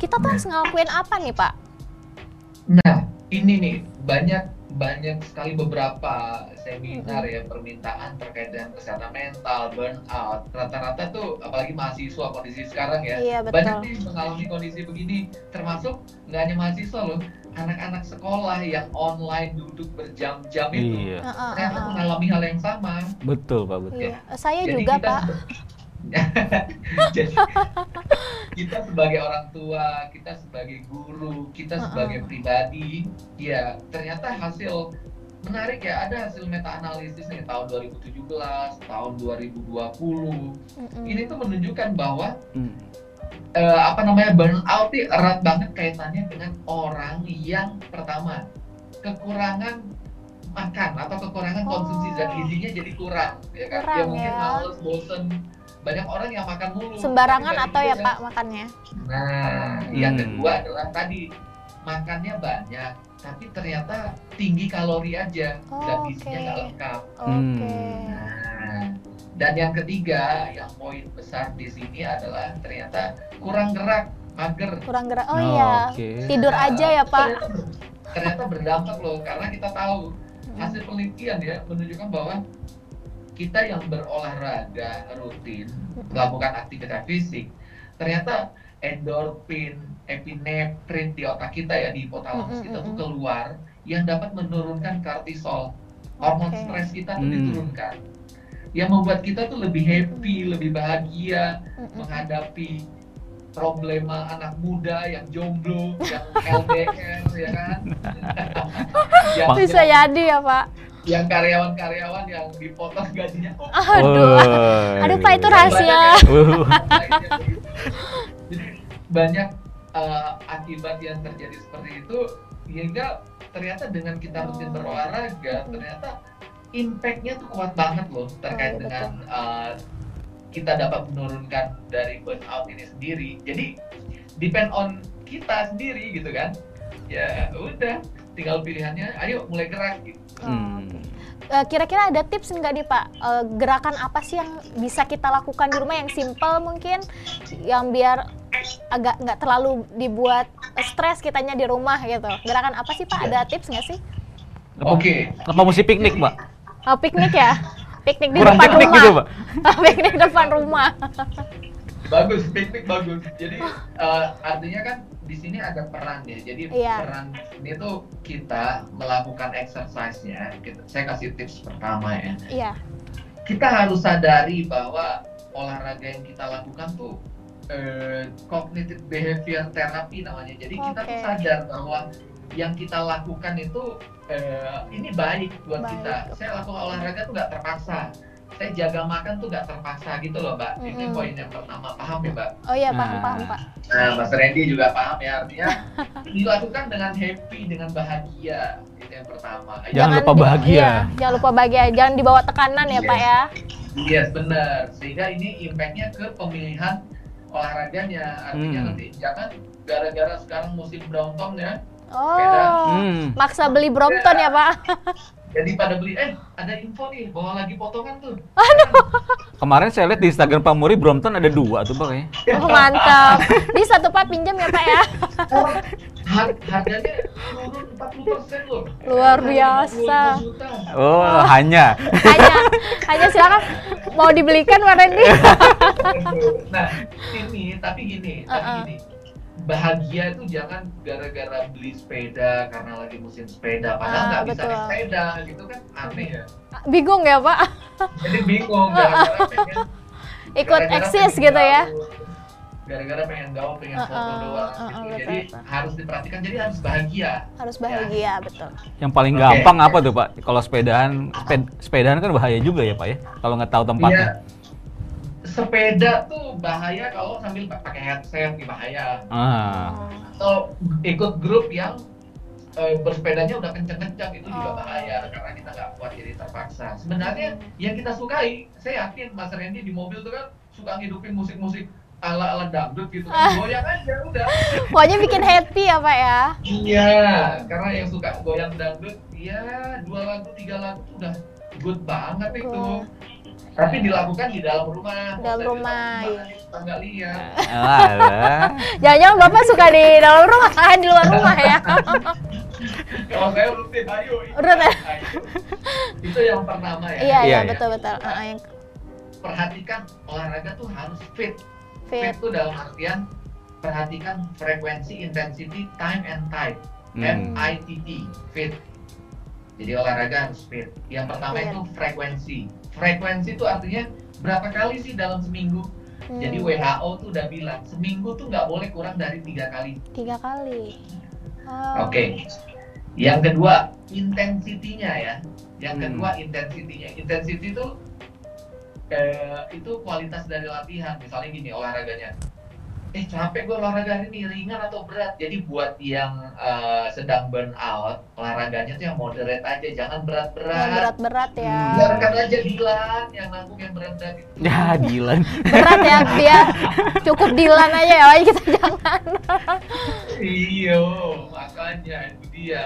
Kita 0.02 0.18
tuh 0.18 0.28
harus 0.34 0.46
ngelakuin 0.46 0.90
apa 0.90 1.14
nih 1.22 1.34
Pak? 1.34 1.52
Nah, 2.66 3.06
ini 3.30 3.54
nih 3.62 3.76
banyak 4.02 4.42
banyak 4.76 5.18
sekali 5.24 5.56
beberapa 5.56 6.46
seminar 6.60 7.24
ya 7.24 7.42
permintaan 7.48 8.20
terkait 8.20 8.52
dengan 8.52 8.76
kesehatan 8.76 9.10
mental, 9.10 9.72
burnout. 9.72 10.40
Rata-rata 10.52 11.10
tuh 11.10 11.40
apalagi 11.40 11.72
mahasiswa 11.72 12.30
kondisi 12.30 12.68
sekarang 12.68 13.02
ya, 13.02 13.16
iya, 13.18 13.38
betul. 13.40 13.56
banyak 13.56 13.76
nih 13.82 13.94
mengalami 14.04 14.44
kondisi 14.46 14.80
begini. 14.84 15.18
Termasuk 15.50 16.04
nggak 16.28 16.40
hanya 16.44 16.54
mahasiswa 16.60 17.00
loh, 17.02 17.18
anak-anak 17.56 18.02
sekolah 18.04 18.60
yang 18.60 18.88
online 18.92 19.56
duduk 19.56 19.88
berjam-jam 19.96 20.68
itu 20.76 21.16
iya. 21.16 21.20
ternyata 21.56 21.80
mengalami 21.92 22.26
hal 22.28 22.42
yang 22.44 22.60
sama. 22.60 23.00
Betul 23.24 23.64
pak, 23.64 23.78
betul. 23.88 24.00
Iya. 24.12 24.16
Saya 24.36 24.62
Jadi 24.68 24.84
juga 24.84 24.94
kita, 25.00 25.08
pak. 25.08 25.22
Jadi 27.16 27.34
kita 28.56 28.78
sebagai 28.88 29.20
orang 29.20 29.46
tua, 29.52 30.08
kita 30.10 30.32
sebagai 30.40 30.86
guru, 30.88 31.50
kita 31.52 31.76
sebagai 31.90 32.24
pribadi, 32.24 33.04
ya 33.36 33.76
ternyata 33.92 34.32
hasil 34.32 34.96
menarik 35.46 35.84
ya 35.86 36.08
ada 36.08 36.26
hasil 36.26 36.48
meta 36.50 36.82
analisis 36.82 37.28
nih 37.30 37.46
tahun 37.46 37.92
2017, 37.94 38.90
tahun 38.90 39.12
2020. 39.22 39.62
Mm-hmm. 39.62 41.04
Ini 41.06 41.22
tuh 41.30 41.38
menunjukkan 41.38 41.88
bahwa 41.94 42.34
mm. 42.56 42.72
uh, 43.54 43.82
apa 43.94 44.00
namanya 44.02 44.34
burnout 44.34 44.90
itu 44.90 45.06
erat 45.06 45.44
banget 45.46 45.70
kaitannya 45.76 46.26
dengan 46.26 46.52
orang 46.66 47.22
yang 47.28 47.78
pertama 47.92 48.48
kekurangan 49.04 49.86
makan 50.56 50.90
atau 50.96 51.16
kekurangan 51.28 51.64
oh. 51.68 51.70
konsumsi 51.70 52.08
zat 52.16 52.32
gizinya 52.32 52.70
jadi 52.72 52.92
kurang 52.96 53.32
ya 53.52 53.66
kan 53.68 53.80
kurang, 53.84 53.92
dia 53.92 54.04
mungkin 54.08 54.32
ya. 54.32 54.40
males 54.40 54.76
bosen 54.80 55.22
banyak 55.86 56.06
orang 56.10 56.30
yang 56.34 56.46
makan 56.50 56.70
mulu. 56.74 56.94
Sembarangan 56.98 57.54
atau 57.70 57.82
ya 57.86 57.94
pak 57.94 58.16
makannya? 58.18 58.66
Nah 59.06 59.78
hmm. 59.86 59.94
yang 59.94 60.14
kedua 60.18 60.50
adalah 60.58 60.86
tadi 60.90 61.30
makannya 61.86 62.34
banyak 62.42 62.92
tapi 63.22 63.44
ternyata 63.54 64.18
tinggi 64.34 64.66
kalori 64.66 65.14
aja. 65.14 65.62
Oh, 65.70 65.78
dan 65.86 65.96
gizinya 66.10 66.38
nggak 66.42 66.56
lengkap. 66.58 67.00
Okay. 67.22 67.94
nah 68.10 68.84
dan 69.36 69.52
yang 69.54 69.72
ketiga 69.76 70.50
yang 70.50 70.70
poin 70.74 71.06
besar 71.14 71.54
di 71.54 71.70
sini 71.70 72.02
adalah 72.02 72.58
ternyata 72.58 73.14
kurang 73.38 73.70
gerak 73.70 74.10
mager. 74.34 74.82
Kurang 74.82 75.06
gerak. 75.06 75.26
Oh, 75.30 75.38
oh 75.38 75.40
iya. 75.40 75.94
okay. 75.94 76.26
tidur 76.26 76.50
nah, 76.50 76.66
aja 76.66 76.86
ya 76.98 77.04
pak. 77.06 77.28
ternyata, 77.30 78.10
ternyata 78.10 78.42
berdampak 78.50 78.96
loh 78.98 79.22
karena 79.22 79.46
kita 79.54 79.68
tahu 79.70 80.10
hasil 80.56 80.82
penelitian 80.88 81.38
ya 81.44 81.56
menunjukkan 81.68 82.08
bahwa 82.08 82.34
kita 83.36 83.68
yang 83.68 83.84
berolahraga 83.86 85.12
rutin 85.20 85.68
melakukan 86.10 86.66
aktivitas 86.66 87.04
fisik 87.04 87.52
ternyata 88.00 88.56
endorfin, 88.84 89.80
epinefrin 90.06 91.16
di 91.16 91.24
otak 91.24 91.56
kita 91.56 91.72
ya 91.72 91.88
di 91.92 92.08
hipotalamus 92.08 92.60
kita 92.60 92.84
tuh 92.84 92.94
keluar 92.96 93.56
yang 93.86 94.04
dapat 94.04 94.34
menurunkan 94.34 95.00
kortisol. 95.00 95.72
Hormon 96.16 96.48
okay. 96.48 96.64
stres 96.64 96.88
kita 96.92 97.12
tuh 97.20 97.28
hmm. 97.28 97.34
diturunkan. 97.34 97.94
Yang 98.76 98.88
membuat 98.92 99.20
kita 99.24 99.48
tuh 99.48 99.58
lebih 99.60 99.84
happy, 99.84 100.52
lebih 100.52 100.70
bahagia 100.76 101.64
menghadapi 101.96 102.84
problema 103.56 104.28
anak 104.28 104.52
muda 104.60 105.08
yang 105.08 105.24
jomblo, 105.32 105.96
yang 106.04 106.24
LDR 106.44 107.24
ya 107.32 107.50
kan. 107.56 107.78
yang, 109.40 109.48
Bisa 109.56 109.80
jadi 109.80 110.22
ya 110.36 110.38
Pak 110.44 110.64
yang 111.06 111.30
karyawan-karyawan 111.30 112.26
yang 112.26 112.46
dipotong 112.58 113.06
gajinya 113.14 113.54
oh. 113.62 113.70
aduh. 113.70 114.36
Oh. 114.42 115.02
aduh 115.06 115.18
pak 115.22 115.32
itu 115.38 115.46
rahasia. 115.46 116.02
Jadi 118.50 118.66
banyak 119.06 119.48
uh, 119.94 120.34
akibat 120.50 120.98
yang 120.98 121.22
terjadi 121.22 121.56
seperti 121.62 122.02
itu 122.02 122.18
hingga 122.66 123.22
ternyata 123.54 123.86
dengan 123.88 124.18
kita 124.18 124.50
rutin 124.50 124.74
berolahraga 124.74 125.70
ternyata 125.70 126.18
impactnya 126.74 127.38
tuh 127.38 127.48
kuat 127.54 127.72
banget 127.78 128.10
loh 128.10 128.26
terkait 128.42 128.76
oh, 128.76 128.78
dengan 128.82 129.08
uh, 129.30 129.72
kita 130.50 130.74
dapat 130.74 131.06
menurunkan 131.14 131.78
dari 131.92 132.18
burnout 132.26 132.66
ini 132.66 132.84
sendiri. 132.90 133.30
Jadi 133.46 133.66
depend 134.42 134.74
on 134.74 134.98
kita 135.22 135.70
sendiri 135.70 136.18
gitu 136.18 136.34
kan? 136.34 136.56
Ya 137.06 137.54
udah 137.54 138.02
tinggal 138.36 138.60
pilihannya 138.60 139.16
ayo 139.18 139.48
mulai 139.48 139.66
gerak 139.66 140.04
gitu 140.04 140.20
Hmm. 140.44 140.92
Uh, 141.46 141.64
kira-kira 141.64 142.10
ada 142.10 142.20
tips 142.26 142.50
nggak 142.50 142.72
nih 142.76 142.84
Pak 142.84 143.04
uh, 143.22 143.44
gerakan 143.56 143.94
apa 143.96 144.20
sih 144.20 144.36
yang 144.36 144.60
bisa 144.76 145.06
kita 145.08 145.30
lakukan 145.30 145.70
di 145.70 145.78
rumah 145.78 145.96
yang 145.96 146.10
simple 146.10 146.60
mungkin 146.60 147.00
yang 147.64 147.94
biar 147.94 148.26
agak 148.90 149.16
nggak 149.22 149.38
terlalu 149.38 149.86
dibuat 149.94 150.50
stres 150.92 151.22
kitanya 151.22 151.54
di 151.54 151.64
rumah 151.64 152.02
gitu 152.04 152.28
gerakan 152.44 152.74
apa 152.74 152.92
sih 152.98 153.08
Pak 153.08 153.20
ada 153.30 153.48
tips 153.48 153.72
nggak 153.72 153.86
sih? 153.86 153.98
Oke. 154.84 155.32
Okay. 155.32 155.48
Apa 155.48 155.60
mesti 155.64 155.82
piknik 155.86 156.20
Pak? 156.20 156.34
Oh, 156.84 156.96
piknik 157.00 157.32
ya? 157.32 157.56
Piknik 158.04 158.30
di 158.36 158.38
Kurang 158.44 158.60
depan 158.60 158.68
piknik 158.76 158.88
rumah. 158.92 159.00
Gitu, 159.00 159.10
Pak. 159.16 159.26
piknik 159.88 160.14
depan 160.20 160.46
rumah. 160.52 160.88
Bagus, 162.08 162.42
piknik 162.54 162.84
bagus. 162.84 163.20
Jadi 163.36 163.58
uh, 163.98 164.24
artinya 164.42 164.80
kan 164.82 164.96
di 165.26 165.36
sini 165.36 165.58
ada 165.58 165.86
peran 165.90 166.22
ya. 166.24 166.38
Jadi 166.42 166.70
yeah. 166.70 167.02
peran 167.02 167.26
ini 167.58 167.74
tuh 167.76 168.06
kita 168.22 168.86
melakukan 168.94 169.52
exercise-nya. 169.52 170.54
saya 170.86 171.04
kasih 171.14 171.34
tips 171.34 171.62
pertama 171.66 172.14
ya. 172.16 172.32
Iya. 172.48 172.72
Kita 173.46 173.66
harus 173.66 174.02
sadari 174.02 174.66
bahwa 174.66 175.22
olahraga 175.54 176.06
yang 176.06 176.24
kita 176.26 176.44
lakukan 176.46 176.88
tuh 176.98 177.14
eh, 177.70 178.30
cognitive 178.50 179.02
behavior 179.06 179.70
therapy 179.70 180.22
namanya. 180.22 180.54
Jadi 180.58 180.74
okay. 180.78 180.86
kita 180.90 181.00
tuh 181.02 181.18
sadar 181.22 181.58
bahwa 181.70 181.98
yang 182.54 182.72
kita 182.78 182.98
lakukan 183.02 183.54
itu 183.58 183.98
eh, 184.30 184.78
ini 184.94 185.10
baik 185.14 185.50
buat 185.66 185.82
baik. 185.82 185.92
kita. 185.98 186.14
Saya 186.38 186.62
lakukan 186.62 186.82
olahraga 186.90 187.20
tuh 187.26 187.32
nggak 187.34 187.50
terpaksa 187.58 188.00
saya 188.54 188.70
jaga 188.72 189.00
makan 189.04 189.32
tuh 189.36 189.48
gak 189.50 189.66
terpaksa 189.68 190.16
gitu 190.22 190.38
loh 190.40 190.54
mbak. 190.56 190.78
Mm-hmm. 190.78 190.94
ini 190.96 191.04
poin 191.12 191.32
yang 191.34 191.50
pertama. 191.52 191.88
Paham 191.98 192.18
ya 192.24 192.30
mbak? 192.32 192.50
Oh 192.64 192.76
iya 192.78 192.90
paham 192.94 193.12
nah, 193.12 193.22
paham 193.22 193.40
pak. 193.44 193.60
Nah 193.90 194.08
mas 194.16 194.30
Randy 194.32 194.62
juga 194.64 194.86
paham 194.96 195.18
ya 195.20 195.32
artinya 195.44 195.68
dilakukan 196.36 196.84
dengan 196.88 197.12
happy 197.12 197.60
dengan 197.68 197.88
bahagia. 197.92 198.60
Itu 198.96 199.12
yang 199.12 199.26
pertama. 199.28 199.72
Jangan, 199.84 199.92
jangan 199.92 200.16
lupa 200.22 200.32
bahagia. 200.34 200.72
iya, 200.72 200.92
jangan 201.20 201.32
lupa 201.36 201.50
bahagia. 201.52 201.82
Jangan 201.92 202.12
dibawa 202.16 202.40
tekanan 202.42 202.86
ya 202.88 202.94
yes. 202.96 203.04
pak 203.04 203.18
ya. 203.18 203.40
Yes 203.96 204.26
benar. 204.32 204.78
Sehingga 204.96 205.24
ini 205.28 205.48
impactnya 205.68 206.06
ke 206.16 206.24
pemilihan 206.36 206.94
olahraganya. 207.50 208.24
Artinya 208.52 208.80
Hmm. 208.80 208.88
nanti 208.92 209.06
jangan 209.16 209.48
gara-gara 209.86 210.34
sekarang 210.40 210.72
musim 210.74 211.00
Brompton 211.06 211.56
ya, 211.56 211.78
Oh, 212.06 212.94
Hmm. 212.94 213.34
maksa 213.34 213.66
beli 213.66 213.90
Brompton 213.90 214.36
ya 214.38 214.46
Pak? 214.46 214.72
jadi 215.56 215.70
pada 215.72 215.94
beli 215.96 216.12
eh 216.20 216.36
ada 216.60 216.72
info 216.76 217.08
nih 217.08 217.32
bahwa 217.32 217.64
lagi 217.64 217.74
potongan 217.80 218.20
tuh. 218.20 218.36
Kemarin 219.56 219.88
saya 219.88 220.12
lihat 220.12 220.20
di 220.20 220.28
Instagram 220.28 220.60
Pak 220.60 220.76
Muri 220.76 221.00
Brompton 221.00 221.32
ada 221.32 221.48
dua 221.48 221.80
tuh 221.80 221.96
Pak 221.96 222.12
kayaknya. 222.12 222.28
Oh 222.60 222.68
mantap. 222.68 223.40
Bisa 223.72 223.96
tuh 223.96 224.12
Pak 224.12 224.28
pinjam 224.28 224.52
ya 224.52 224.68
Pak 224.68 224.84
ya? 224.84 225.02
Har- 226.26 226.58
harganya 226.68 227.12
turun 227.32 227.86
40% 227.96 228.68
loh. 228.68 228.84
Luar 229.08 229.40
biasa. 229.40 230.20
25 230.36 230.44
juta. 230.44 230.68
Oh, 230.92 231.40
hanya. 231.48 231.96
Hanya, 232.20 232.54
hanya 233.08 233.26
silakan 233.32 233.62
mau 234.12 234.28
dibelikan 234.28 234.76
Pak 234.76 234.92
Randy. 234.92 235.24
nah 236.68 236.88
ini 237.32 237.80
tapi 237.80 238.00
gini 238.04 238.44
tapi 238.44 238.60
Uh-uh. 238.60 238.80
gini 238.84 239.15
bahagia 239.58 240.24
itu 240.30 240.42
jangan 240.50 240.92
gara-gara 241.00 241.66
beli 241.68 241.90
sepeda 241.90 242.68
karena 242.68 242.92
lagi 242.98 243.16
musim 243.16 243.44
sepeda 243.44 243.96
padahal 243.96 244.12
Ah, 244.14 244.28
nggak 244.28 244.42
bisa 244.44 244.52
betul. 244.52 244.68
naik 244.68 244.82
sepeda 244.82 245.24
gitu 245.42 245.62
kan 245.64 245.80
aneh 245.96 246.28
ya 246.30 246.42
Bingung 246.84 247.22
ya 247.22 247.36
Pak? 247.38 247.58
jadi 248.20 248.38
bingung 248.42 248.88
gara-gara 248.90 249.48
pengen 249.48 249.76
Ikut 250.62 250.82
eksis 250.90 251.32
pengen 251.32 251.46
gitu 251.46 251.62
ya? 251.62 251.82
gara-gara 252.86 253.22
pengen 253.24 253.48
gaul 253.50 253.74
pengen 253.76 253.98
foto 253.98 254.14
Uh-uh, 254.14 254.38
doang 254.38 254.70
gitu 254.70 254.86
betul, 254.86 255.10
jadi 255.10 255.36
betul. 255.42 255.60
harus 255.66 255.92
diperhatikan 255.94 256.38
jadi 256.40 256.56
harus 256.60 256.78
bahagia 256.78 257.32
Harus 257.56 257.76
bahagia 257.76 258.32
betul. 258.38 258.70
Yang 258.96 259.10
paling 259.10 259.34
Oke. 259.34 259.42
gampang 259.42 259.76
apa 259.80 259.96
tuh 259.98 260.12
Pak? 260.12 260.28
Kalau 260.38 260.60
sepedahan, 260.60 261.10
seped- 261.34 261.70
sepedahan 261.80 262.18
kan 262.20 262.30
bahaya 262.30 262.58
juga 262.60 262.80
ya 262.80 262.94
Pak 262.94 263.06
ya? 263.08 263.16
Kalau 263.36 263.54
nggak 263.56 263.72
tahu 263.72 263.84
tempatnya. 263.84 264.14
Iya. 264.14 264.32
Sepeda 265.56 266.28
tuh 266.28 266.60
bahaya 266.60 267.08
kalau 267.08 267.40
sambil 267.40 267.64
pakai 267.66 267.96
headset 267.98 268.52
nih 268.54 268.64
bahaya 268.64 269.24
Ah. 269.26 269.96
atau 270.36 270.76
ikut 271.02 271.40
grup 271.40 271.72
yang 271.72 271.96
eh, 272.76 273.00
bersepedanya 273.00 273.56
udah 273.56 273.72
kenceng-kenceng 273.72 274.36
itu 274.36 274.44
juga 274.46 274.68
Oh. 274.68 274.76
bahaya 274.76 275.24
karena 275.26 275.50
kita 275.50 275.70
nggak 275.72 275.90
kuat 275.96 276.12
jadi 276.12 276.32
terpaksa. 276.36 276.86
Sebenarnya 276.94 277.48
yang 277.76 277.96
kita 277.96 278.12
sukai, 278.12 278.68
saya 278.76 279.08
yakin 279.08 279.32
Mas 279.32 279.48
Randy 279.48 279.80
di 279.80 279.88
mobil 279.90 280.20
tuh 280.20 280.28
kan 280.28 280.52
suka 280.70 281.00
ngidupin 281.00 281.32
musik-musik 281.32 281.88
ala-ala 282.18 282.68
dangdut 282.68 283.08
gitu 283.08 283.32
Ah. 283.32 283.48
kan. 283.48 283.64
Goyang 283.64 283.80
aja 283.82 284.14
udah. 284.22 284.46
Pokoknya 284.92 285.16
bikin 285.18 285.40
happy 285.42 285.82
ya 285.84 285.96
Pak 285.96 286.16
ya? 286.18 286.40
Iya, 286.62 287.08
karena 287.64 287.88
yang 287.94 288.08
suka 288.08 288.28
goyang 288.40 288.72
dangdut, 288.74 289.16
ya 289.32 289.60
dua 290.04 290.20
lagu 290.26 290.48
tiga 290.52 290.76
lagu 290.76 291.00
tuh 291.02 291.16
udah 291.16 291.32
good 291.80 292.00
banget 292.04 292.50
itu. 292.56 292.84
Tapi 293.76 293.96
dilakukan 294.00 294.48
di 294.56 294.60
dalam 294.64 294.88
rumah. 294.88 295.36
Dalam 295.44 295.60
rumah, 295.60 296.24
di 296.24 296.32
iya. 296.32 296.42
Kita 296.48 296.76
nggak 296.80 296.98
lihat. 297.04 297.40
Alah. 297.68 298.66
Jangan-jangan 299.04 299.36
Bapak 299.36 299.62
suka 299.68 299.86
di 299.92 300.04
dalam 300.16 300.44
rumah, 300.48 300.72
di 300.96 301.06
luar 301.06 301.26
rumah 301.28 301.56
ya? 301.60 301.78
Kalau 303.30 303.48
saya 303.52 303.68
rutin, 303.76 304.04
ayo. 304.08 304.34
ikut. 304.48 304.60
Rutin. 304.64 304.92
Ayo. 305.04 305.28
Itu 306.24 306.40
yang 306.40 306.62
pertama 306.64 307.04
ya. 307.12 307.20
Iya, 307.20 307.20
iya 307.20 307.40
Iya, 307.44 307.58
iya. 307.60 307.68
betul-betul. 307.68 308.16
Ah, 308.24 308.44
yang 308.48 308.60
perhatikan 309.44 310.00
olahraga 310.24 310.70
tuh 310.80 310.88
harus 310.88 311.20
fit. 311.36 311.54
fit. 312.08 312.32
Fit 312.32 312.36
tuh 312.40 312.50
dalam 312.56 312.72
artian 312.72 313.28
perhatikan 313.84 314.48
frekuensi, 314.56 315.20
intensity, 315.20 315.84
time 316.00 316.24
and 316.24 316.48
type. 316.48 316.80
Hmm. 317.12 317.52
FITT, 317.56 318.08
fit. 318.56 318.72
Jadi 319.76 319.92
olahraga 319.92 320.48
harus 320.48 320.64
fit. 320.68 320.88
Yang 321.12 321.36
pertama 321.36 321.56
Fit. 321.60 321.68
itu 321.68 321.80
frekuensi. 321.92 322.58
Frekuensi 322.96 323.54
itu 323.54 323.64
artinya 323.68 324.08
berapa 324.40 324.72
kali 324.72 325.04
sih 325.04 325.12
dalam 325.12 325.44
seminggu? 325.44 325.84
Hmm, 326.26 326.40
Jadi 326.40 326.58
WHO 326.58 327.08
tuh 327.22 327.28
udah 327.30 327.46
bilang 327.46 327.80
seminggu 327.86 328.34
tuh 328.34 328.48
nggak 328.48 328.66
boleh 328.66 328.88
kurang 328.90 329.20
dari 329.20 329.38
tiga 329.44 329.68
kali. 329.70 330.00
tiga 330.10 330.36
kali. 330.40 330.96
Oh. 331.68 332.08
Oke. 332.08 332.42
Yang 333.14 333.52
kedua 333.52 333.92
intensitinya 334.10 335.12
ya. 335.12 335.34
Yang 335.78 335.94
Hmm. 335.94 336.04
kedua 336.08 336.28
intensitinya. 336.40 337.08
Intensity 337.14 337.66
itu 337.70 337.86
eh, 339.06 339.62
itu 339.70 340.02
kualitas 340.02 340.50
dari 340.50 340.66
latihan. 340.66 341.14
Misalnya 341.22 341.48
gini 341.52 341.70
olahraganya. 341.70 342.34
Eh 343.16 343.24
capek 343.32 343.64
gue 343.64 343.76
olahraga 343.80 344.20
hari 344.20 344.28
ini 344.28 344.44
ringan 344.44 344.76
atau 344.76 345.08
berat. 345.08 345.40
Jadi 345.40 345.64
buat 345.64 345.96
yang 345.96 346.52
eh, 346.52 347.08
sedang 347.16 347.48
burn 347.48 347.72
out 347.80 348.20
olahraganya 348.36 348.92
tuh 349.00 349.08
yang 349.08 349.16
moderate 349.16 349.64
aja, 349.64 349.88
jangan 349.96 350.20
Yang 350.20 350.26
berat-berat. 350.28 350.88
berat-berat 350.92 351.52
ya. 351.56 351.80
Hmm. 351.80 351.96
Biarkan 351.96 352.32
aja 352.44 352.58
Dilan 352.60 353.24
yang 353.32 353.48
nanggung 353.48 353.80
yang 353.80 353.92
berat-berat 353.96 354.34
itu. 354.36 354.52
Ya, 354.60 355.00
Dilan. 355.00 355.40
Berat 355.64 356.00
ya, 356.04 356.18
dia 356.36 356.58
cukup 357.24 357.50
Dilan 357.56 357.90
aja 357.96 358.16
ya, 358.20 358.26
kita 358.44 358.62
jangan. 358.76 359.22
Iya, 360.36 361.00
makanya 361.48 362.18
itu 362.36 362.44
dia. 362.52 362.84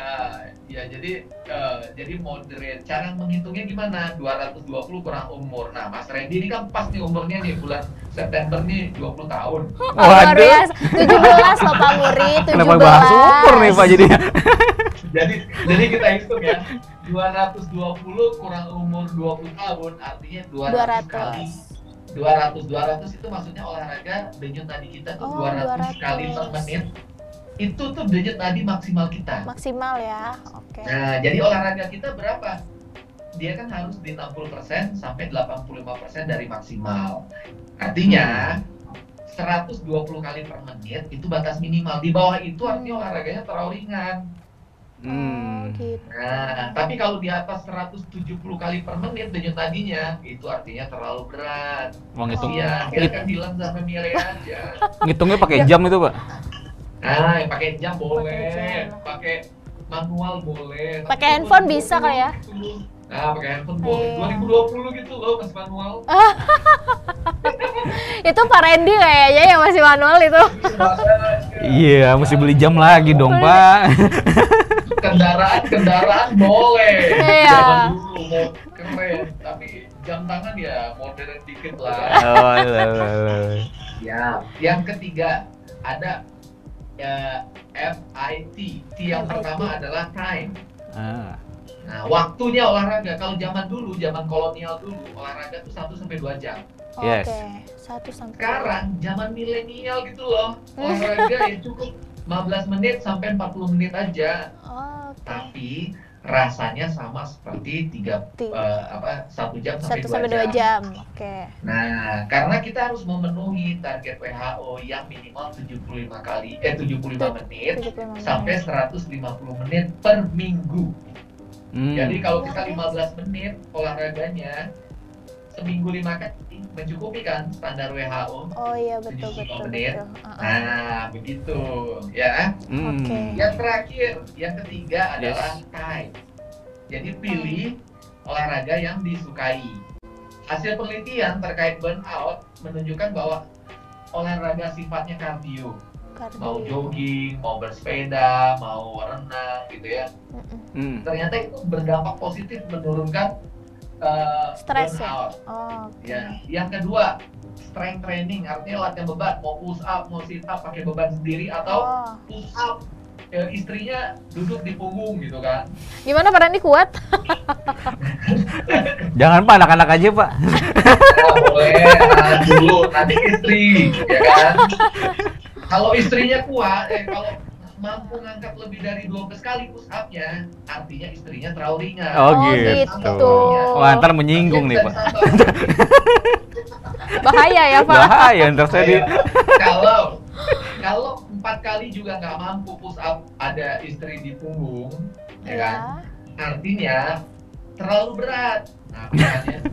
Ya 0.70 0.86
jadi 0.86 1.26
eh, 1.26 1.80
jadi 1.98 2.14
moderate. 2.22 2.86
Cara 2.86 3.10
menghitungnya 3.18 3.66
gimana? 3.66 4.14
220 4.14 4.70
kurang 5.02 5.26
umur. 5.34 5.74
Nah, 5.74 5.90
Mas 5.90 6.06
Randy 6.06 6.38
ini 6.38 6.46
kan 6.46 6.70
pas 6.70 6.86
nih 6.94 7.02
umurnya 7.02 7.42
nih 7.42 7.58
bulan 7.58 7.82
September 8.14 8.62
nih 8.62 8.94
20 8.94 9.26
tahun. 9.26 9.62
Luar 9.98 10.30
biasa. 10.30 10.72
17 10.94 11.66
loh 11.66 11.74
Pak 11.74 11.92
Muri, 11.98 12.32
17. 12.46 12.50
Kenapa 12.54 12.74
bahas 12.78 13.10
umur 13.10 13.54
nih 13.58 13.70
Pak 13.74 13.86
jadinya? 13.90 14.18
jadi 15.18 15.34
jadi 15.66 15.84
kita 15.90 16.06
hitung 16.22 16.42
ya. 16.46 16.56
220 17.10 18.38
kurang 18.38 18.66
umur 18.70 19.04
20 19.10 19.50
tahun 19.58 19.92
artinya 19.98 20.42
200, 20.54 21.10
kali 21.10 21.44
200. 22.14 22.62
200 22.62 23.10
200 23.10 23.18
itu 23.18 23.26
maksudnya 23.26 23.62
olahraga 23.66 24.30
denyut 24.38 24.66
nadi 24.70 24.88
kita 24.94 25.18
tuh 25.18 25.26
Oh, 25.26 25.42
200, 25.50 25.98
kali 25.98 26.30
per 26.30 26.46
200. 26.46 26.54
menit. 26.54 26.82
Itu 27.60 27.92
tuh 27.92 28.04
denyut 28.04 28.36
nadi 28.36 28.64
maksimal 28.64 29.06
kita. 29.06 29.44
Maksimal 29.44 30.00
ya. 30.00 30.32
Oke. 30.50 30.80
Nah, 30.80 31.20
jadi 31.20 31.36
olahraga 31.38 31.84
kita 31.86 32.16
berapa? 32.16 32.64
Dia 33.32 33.52
kan 33.54 33.68
harus 33.68 34.00
di 34.00 34.12
60% 34.12 34.96
sampai 34.96 35.28
85% 35.28 35.76
dari 36.24 36.46
maksimal. 36.46 37.28
Artinya 37.76 38.58
120 39.30 39.86
kali 40.18 40.40
per 40.42 40.58
menit 40.62 41.04
itu 41.08 41.26
batas 41.26 41.56
minimal. 41.58 42.00
Di 42.00 42.10
bawah 42.10 42.40
itu 42.40 42.62
artinya 42.62 42.90
Hmm. 42.90 43.00
olahraganya 43.00 43.42
terlalu 43.44 43.70
ringan. 43.78 44.16
Oh, 45.00 45.08
Hmm. 45.08 45.72
gitu. 45.72 46.04
Nah, 46.10 46.76
tapi 46.76 46.92
kalau 46.94 47.16
di 47.16 47.32
atas 47.32 47.64
170 47.64 48.36
kali 48.58 48.84
per 48.84 48.96
menit 48.98 49.32
denyut 49.32 49.54
nadinya 49.54 50.20
itu 50.20 50.44
artinya 50.44 50.84
terlalu 50.86 51.22
berat. 51.26 51.96
Mau 52.12 52.28
ngitung 52.28 52.52
Iya, 52.52 52.88
ngit- 52.88 53.08
biarkan 53.08 53.24
bilang 53.24 53.52
sama 53.56 53.80
Mire 53.80 54.12
aja. 54.12 54.60
ngitungnya 55.08 55.36
pakai 55.36 55.64
jam 55.64 55.80
itu 55.82 55.96
Pak. 55.98 56.12
Nah, 57.00 57.40
yang 57.40 57.48
pakai 57.48 57.80
jam 57.80 57.96
boleh, 57.96 58.92
pakai 59.00 59.48
manual 59.88 60.44
boleh. 60.44 61.00
Pakai 61.08 61.40
handphone 61.40 61.64
2020 61.64 61.72
bisa 61.72 61.96
kali 61.96 62.20
ya? 62.20 62.30
Nah, 63.08 63.32
pakai 63.34 63.48
handphone 63.56 63.80
boleh. 63.80 64.20
Iya. 64.20 64.36
2020 64.36 65.00
gitu 65.00 65.14
loh, 65.16 65.40
masih 65.40 65.56
manual. 65.56 66.04
Itu 68.30 68.40
Pak 68.44 68.60
Randy 68.60 68.94
kayaknya 68.94 69.44
yang 69.56 69.60
masih 69.64 69.82
manual 69.82 70.20
itu. 70.20 70.44
Iya, 71.64 72.12
mesti 72.20 72.36
beli 72.36 72.52
jam 72.52 72.76
lagi 72.76 73.16
dong 73.16 73.32
Pak. 73.40 73.96
kendaraan 75.00 75.64
kendaraan 75.64 76.36
boleh. 76.36 77.16
Iya. 77.16 77.56
Zaman 77.56 77.96
dulu 77.96 78.20
mau 78.28 78.44
keren, 78.76 79.32
tapi 79.40 79.88
jam 80.04 80.28
tangan 80.28 80.52
ya 80.60 80.92
modern 81.00 81.40
dikit 81.48 81.80
lah. 81.80 81.96
Oh. 82.20 83.56
Ya, 84.04 84.44
yang 84.60 84.84
ketiga 84.84 85.48
ada 85.80 86.28
ya, 87.00 87.48
FIT. 87.72 88.56
T 88.84 88.98
yang 89.00 89.24
FIT. 89.24 89.32
pertama 89.40 89.80
adalah 89.80 90.04
time. 90.12 90.52
Ah. 90.92 91.34
Nah, 91.88 92.06
waktunya 92.06 92.62
olahraga. 92.68 93.16
Kalau 93.16 93.34
zaman 93.40 93.64
dulu, 93.66 93.96
zaman 93.96 94.24
kolonial 94.28 94.78
dulu, 94.78 95.00
olahraga 95.16 95.64
tuh 95.64 95.72
1 95.72 95.96
sampai 95.96 96.16
2 96.20 96.36
jam. 96.36 96.58
Yes. 97.00 97.26
Oke. 97.26 97.42
Satu 97.80 98.10
sampai. 98.12 98.36
Sekarang 98.36 98.84
zaman 99.00 99.28
milenial 99.32 100.04
gitu 100.04 100.22
loh. 100.28 100.60
Olahraga 100.76 101.36
ya 101.48 101.58
cukup 101.64 101.96
15 102.28 102.72
menit 102.76 102.96
sampai 103.00 103.34
40 103.34 103.74
menit 103.74 103.92
aja. 103.96 104.52
Oh, 104.62 105.10
Oke. 105.10 105.24
Tapi 105.24 105.70
rasanya 106.20 106.84
sama 106.84 107.24
seperti 107.24 107.88
tiga 107.88 108.28
Ti- 108.36 108.52
eh, 108.52 108.82
apa 108.86 109.24
satu 109.26 109.56
jam 109.56 109.80
sampai 109.80 110.04
Satu 110.04 110.06
dua 110.06 110.12
sampai 110.12 110.28
jam. 110.28 110.36
dua 110.36 110.46
jam. 110.52 110.82
Oke. 111.00 111.36
Nah, 111.62 111.88
karena 112.28 112.56
kita 112.60 112.80
harus 112.86 113.02
memenuhi 113.02 113.80
target 113.80 114.20
WHO 114.20 114.70
yang 114.82 115.08
minimal 115.08 115.48
75 115.48 116.20
kali 116.20 116.60
eh 116.60 116.76
75 116.76 117.32
menit 117.32 117.74
75 117.80 118.04
menit. 118.06 118.20
sampai 118.20 118.54
150 118.60 119.16
menit 119.58 119.86
per 119.98 120.28
minggu. 120.30 120.92
Hmm. 121.70 121.94
Jadi 121.96 122.16
kalau 122.18 122.44
kita 122.44 122.68
15 122.68 123.16
menit 123.16 123.54
olahraganya 123.70 124.74
seminggu 125.60 125.92
lima 125.92 126.16
kali 126.16 126.64
mencukupi 126.72 127.20
kan 127.20 127.52
standar 127.52 127.92
WHO. 127.92 128.48
Oh 128.56 128.74
iya 128.78 128.96
betul 129.02 129.28
75 129.36 129.36
betul 129.36 129.68
betul. 129.68 130.06
Uh-uh. 130.24 130.40
Nah, 130.40 131.02
begitu 131.12 131.60
ya. 132.14 132.56
Hmm. 132.70 132.96
Oke. 133.04 133.20
Yang 133.36 133.52
terakhir, 133.60 134.12
yang 134.38 134.54
ketiga 134.64 135.00
Yes. 135.00 135.14
adalah 135.18 135.52
time. 135.74 136.12
Jadi 136.88 137.10
pilih 137.20 137.66
olahraga 138.24 138.74
yang 138.80 139.02
disukai. 139.04 139.66
Hasil 140.46 140.74
penelitian 140.74 141.38
terkait 141.38 141.78
burnout 141.78 142.42
menunjukkan 142.62 143.14
bahwa 143.14 143.46
olahraga 144.10 144.74
sifatnya 144.74 145.14
kardio. 145.18 145.74
Kardio. 146.18 146.38
Mau 146.42 146.56
jogging, 146.66 147.38
mau 147.38 147.62
bersepeda, 147.62 148.58
mau 148.58 148.98
renang 149.06 149.62
gitu 149.70 149.86
ya. 149.86 150.06
Hmm. 150.74 151.06
Ternyata 151.06 151.34
itu 151.50 151.58
berdampak 151.66 152.18
positif 152.18 152.62
menurunkan 152.66 153.38
uh, 154.00 154.56
Stres 154.56 154.96
ya? 154.98 155.30
Oh, 155.46 155.88
oke. 155.88 156.04
Ya. 156.04 156.36
Yang 156.48 156.68
kedua, 156.80 157.20
strength 157.56 158.02
training 158.04 158.48
artinya 158.48 158.90
latihan 158.90 159.06
beban, 159.08 159.38
mau 159.44 159.60
push 159.60 159.80
up, 159.84 160.08
mau 160.08 160.20
sit 160.26 160.44
up 160.48 160.64
pakai 160.64 160.82
beban 160.82 161.12
sendiri 161.14 161.52
atau 161.52 161.78
Oh. 161.80 162.10
push 162.26 162.50
up 162.56 162.82
ya, 163.30 163.46
istrinya 163.54 164.18
duduk 164.34 164.60
di 164.66 164.74
punggung 164.74 165.22
gitu 165.22 165.38
kan. 165.38 165.70
Gimana 166.02 166.34
Pak 166.34 166.40
Randi 166.42 166.58
kuat? 166.58 166.88
Jangan 169.20 169.46
pak 169.46 169.54
anak-anak 169.60 169.88
aja 169.98 170.08
pak. 170.10 170.30
Ya, 171.20 171.26
boleh 171.46 171.72
ah, 172.16 172.36
dulu 172.42 172.78
nanti 172.90 173.14
istri 173.28 173.66
ya 174.08 174.20
kan. 174.24 174.54
Kalau 175.70 175.94
istrinya 175.94 176.42
kuat, 176.50 176.90
eh 176.90 177.06
kalau 177.06 177.30
mampu 177.80 178.14
ngangkat 178.16 178.52
lebih 178.56 178.78
dari 178.78 179.04
12 179.04 179.40
kali 179.40 179.64
push 179.72 179.88
up-nya, 179.88 180.44
artinya 180.64 181.08
istrinya 181.10 181.50
terlalu 181.50 181.76
ringan. 181.82 182.12
Oh, 182.12 182.36
Oh, 182.36 182.52
gitu. 182.52 182.70
gitu. 183.00 183.32
Wah 183.74 183.96
ntar 183.96 184.12
menyinggung 184.12 184.68
nih 184.68 184.78
pak. 184.80 184.94
Bahaya 187.20 187.62
ya 187.68 187.80
Pak. 187.82 187.96
Bahaya 187.98 188.44
ntar 188.50 188.66
saya 188.68 188.84
di. 188.84 188.94
Iya. 188.94 189.04
kalau 189.58 190.02
kalau 190.80 191.10
empat 191.30 191.56
kali 191.60 191.86
juga 191.88 192.16
nggak 192.16 192.36
mampu 192.36 192.72
push 192.76 192.96
up 192.96 193.28
ada 193.36 193.80
istri 193.82 194.20
di 194.20 194.32
punggung 194.34 194.88
ya 195.42 195.56
kan 195.56 195.76
Ya. 196.30 196.46
artinya 196.46 196.98
terlalu 197.76 198.08
berat 198.16 198.62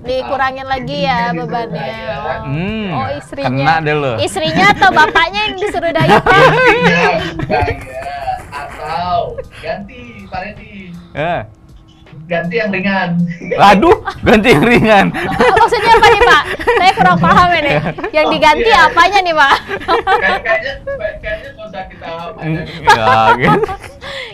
Dikurangin 0.02 0.68
lagi 0.68 1.04
ya 1.04 1.30
disuruh 1.30 1.46
bebannya. 1.46 1.84
daya. 1.84 2.36
Hmm. 2.48 2.90
Oh, 2.96 3.10
istrinya. 3.12 3.50
Kena 3.50 3.74
deh 3.84 3.96
lo. 3.96 4.14
Istrinya 4.18 4.66
atau 4.72 4.90
bapaknya 4.90 5.42
yang 5.52 5.56
disuruh 5.60 5.92
daya 5.98 6.18
atau 8.58 9.36
ganti 9.62 10.26
Pak 10.28 10.40
Randy 10.42 10.72
Eh. 11.18 11.42
Ganti 12.28 12.56
yang 12.58 12.70
ringan 12.70 13.10
Aduh, 13.58 13.96
ganti 14.22 14.52
yang 14.52 14.64
ringan. 14.64 15.06
Maksudnya 15.56 15.94
apa 15.94 16.08
nih 16.08 16.22
Pak? 16.22 16.44
Saya 16.78 16.92
kurang 16.94 17.18
paham 17.18 17.50
ini. 17.56 17.74
Yang 18.12 18.28
diganti 18.30 18.70
Iya. 18.70 18.86
apanya 18.86 19.20
nih 19.22 19.34
Pak? 19.34 19.56
Kayak- 19.58 20.42
kayaknya 20.44 20.72
kayaknya 21.18 21.50
nggak 21.50 21.66
usah 21.66 21.84
kita 21.88 22.06
Hmm, 22.38 22.56
Ya, 22.86 23.16
gitu. 23.34 23.72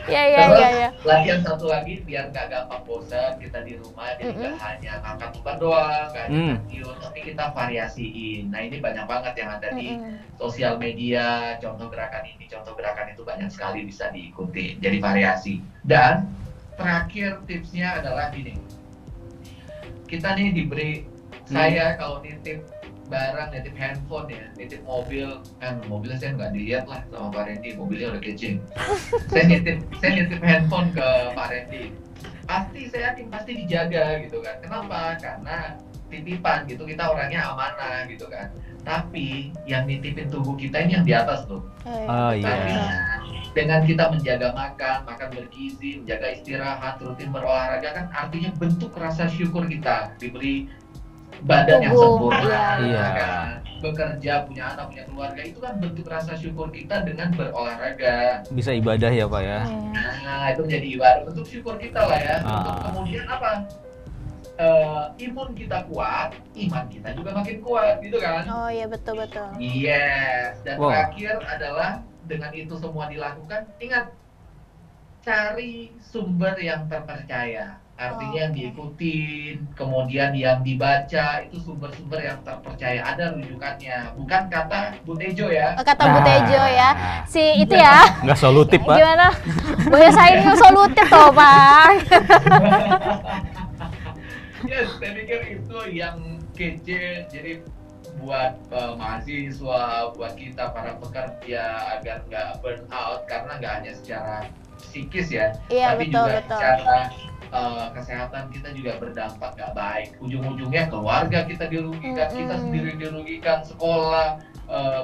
Ya 0.04 0.22
ya 0.28 0.40
Terus 0.44 0.60
ya 0.60 0.70
ya. 0.76 0.90
latihan 1.02 1.40
satu 1.42 1.66
lagi 1.66 2.04
biar 2.04 2.28
nggak 2.28 2.46
gampang 2.46 2.84
bosan 2.84 3.40
kita 3.40 3.64
di 3.64 3.74
rumah 3.74 4.12
jadi 4.14 4.36
nggak 4.36 4.60
hanya 4.60 4.94
ngangkat 5.00 5.30
beban 5.34 5.56
doang, 5.58 6.06
nggak 6.12 6.24
hanya 6.24 6.36
Hmm. 6.36 6.56
cardio, 6.60 6.90
tapi 7.00 7.20
kita 7.24 7.46
variasiin. 7.50 8.44
Nah 8.50 8.62
ini 8.62 8.78
banyak 8.78 9.06
banget 9.06 9.34
yang 9.36 9.50
ada 9.54 9.70
di 9.72 9.88
Mm-mm. 9.94 10.14
sosial 10.36 10.76
media, 10.76 11.26
contoh 11.58 11.88
gerakan 11.88 12.24
ini, 12.28 12.46
contoh 12.46 12.74
gerakan 12.74 13.08
itu 13.08 13.22
banyak 13.24 13.48
sekali 13.48 13.80
bisa 13.84 14.10
diikuti. 14.10 14.76
Jadi 14.78 14.98
variasi. 15.00 15.54
Dan 15.82 16.28
terakhir 16.76 17.42
tipsnya 17.46 18.02
adalah 18.02 18.30
gini, 18.30 18.58
kita 20.08 20.36
nih 20.36 20.54
diberi 20.54 20.92
Hmm. 21.44 21.60
saya 21.60 22.00
kalau 22.00 22.24
nitip 22.24 22.64
barang 23.12 23.52
nitip 23.52 23.76
handphone 23.76 24.32
ya 24.32 24.48
nitip 24.56 24.80
mobil 24.88 25.44
kan 25.60 25.76
mobilnya 25.92 26.16
saya 26.16 26.40
nggak 26.40 26.56
dilihat 26.56 26.88
lah 26.88 27.04
sama 27.12 27.36
Pak 27.36 27.52
Randy 27.52 27.76
mobilnya 27.76 28.16
udah 28.16 28.24
kece 28.24 28.64
saya 29.36 29.44
nitip 29.52 29.84
saya 30.00 30.12
nitip 30.24 30.40
handphone 30.40 30.96
ke 30.96 31.08
Pak 31.36 31.48
Randy. 31.52 31.92
Pasti 32.48 32.88
saya 32.88 33.12
yakin 33.12 33.28
pasti 33.28 33.52
dijaga 33.60 34.24
gitu 34.24 34.40
kan. 34.40 34.56
Kenapa? 34.64 35.20
Karena 35.20 35.76
titipan 36.08 36.64
gitu 36.64 36.88
kita 36.88 37.04
orangnya 37.12 37.44
amanah 37.44 38.08
gitu 38.08 38.24
kan. 38.32 38.48
Tapi 38.88 39.52
yang 39.68 39.84
nitipin 39.84 40.32
tubuh 40.32 40.56
kita 40.56 40.80
ini 40.80 40.96
yang 40.96 41.04
di 41.04 41.12
atas 41.12 41.44
tuh 41.44 41.60
Oh 41.84 42.32
tapi 42.32 42.72
iya. 42.72 43.13
Dengan 43.54 43.86
kita 43.86 44.10
menjaga 44.10 44.50
makan, 44.52 44.98
makan 45.06 45.30
bergizi, 45.30 46.02
menjaga 46.02 46.28
istirahat, 46.34 46.98
rutin 47.00 47.30
berolahraga 47.30 47.90
kan 47.94 48.06
artinya 48.10 48.50
bentuk 48.58 48.92
rasa 48.98 49.30
syukur 49.30 49.70
kita 49.70 50.18
diberi 50.18 50.68
badan 51.46 51.86
yang 51.86 51.94
sempurna, 51.94 52.80
iya. 52.82 53.06
kan? 53.14 53.48
bekerja, 53.84 54.48
punya 54.48 54.64
anak, 54.74 54.96
punya 54.96 55.04
keluarga 55.12 55.42
itu 55.44 55.60
kan 55.60 55.76
bentuk 55.76 56.08
rasa 56.08 56.40
syukur 56.40 56.72
kita 56.72 57.04
dengan 57.04 57.36
berolahraga. 57.36 58.48
Bisa 58.48 58.72
ibadah 58.72 59.12
ya 59.12 59.28
pak 59.28 59.42
ya. 59.44 59.60
Nah 60.24 60.56
itu 60.56 60.62
menjadi 60.64 60.88
ibadah 60.96 61.22
bentuk 61.28 61.46
syukur 61.52 61.76
kita 61.76 62.00
lah 62.00 62.16
ya. 62.16 62.36
Untuk 62.48 62.74
Ah. 62.74 62.84
kemudian 62.90 63.28
apa? 63.28 63.52
Eh, 64.54 65.04
imun 65.28 65.52
kita 65.58 65.84
kuat, 65.90 66.38
iman 66.56 66.86
kita 66.88 67.10
juga 67.18 67.34
makin 67.36 67.58
kuat, 67.60 68.00
gitu 68.06 68.22
kan? 68.22 68.46
Oh 68.46 68.70
iya 68.70 68.86
betul 68.86 69.18
betul. 69.18 69.50
Yes, 69.58 70.62
dan 70.62 70.78
Wow. 70.78 70.94
terakhir 70.94 71.42
adalah 71.44 71.92
dengan 72.28 72.52
itu 72.56 72.74
semua 72.80 73.12
dilakukan, 73.12 73.68
ingat 73.80 74.12
cari 75.24 75.96
sumber 76.00 76.56
yang 76.60 76.88
terpercaya. 76.92 77.80
Artinya 77.94 78.50
yang 78.50 78.54
Oke. 78.58 78.58
diikutin, 78.58 79.56
kemudian 79.78 80.34
yang 80.34 80.66
dibaca 80.66 81.46
itu 81.46 81.62
sumber-sumber 81.62 82.26
yang 82.26 82.42
terpercaya. 82.42 83.00
Ada 83.06 83.38
rujukannya, 83.38 84.18
bukan 84.18 84.42
kata 84.50 84.98
Bu 85.06 85.14
Tejo 85.14 85.54
ya. 85.54 85.78
Oh, 85.78 85.86
Kata 85.86 86.02
Bu 86.10 86.20
Tejo 86.26 86.64
ya. 86.74 86.90
Nah, 86.98 87.22
Si 87.30 87.44
itu 87.62 87.76
ya. 87.78 88.18
Nggak 88.26 88.40
solutif 88.42 88.82
pak. 88.82 88.98
Gimana? 88.98 89.30
Bahasa 89.94 90.10
saya 90.10 90.42
ini 90.42 90.54
solutif 90.58 91.06
toh 91.06 91.30
Pak. 91.32 91.90
Yes, 94.64 94.90
saya 94.98 95.12
pikir 95.14 95.40
itu 95.60 95.78
yang 95.94 96.40
kece. 96.58 97.30
Jadi 97.30 97.62
buat 98.24 98.56
eh, 98.72 98.94
mahasiswa, 98.96 99.84
buat 100.16 100.34
kita 100.40 100.72
para 100.72 100.96
pekerja 100.98 101.64
agar 102.00 102.24
nggak 102.32 102.48
burn 102.64 102.84
out 102.90 103.28
karena 103.28 103.60
nggak 103.60 103.74
hanya 103.84 103.92
secara 103.94 104.36
psikis 104.80 105.30
ya, 105.32 105.54
Iya 105.70 105.96
tapi 105.96 106.10
betul 106.10 106.24
juga 106.24 106.34
betul. 106.40 106.58
secara 106.58 106.98
eh, 107.54 107.88
kesehatan 107.94 108.44
kita 108.50 108.70
juga 108.74 108.92
berdampak 108.98 109.52
nggak 109.60 109.74
baik. 109.76 110.10
Ujung-ujungnya 110.24 110.84
keluarga 110.90 111.40
kita 111.46 111.68
dirugikan, 111.70 112.28
kita 112.32 112.56
Mm-mm. 112.58 112.64
sendiri 112.68 112.92
dirugikan, 112.98 113.60
sekolah, 113.68 114.42
eh, 114.72 115.04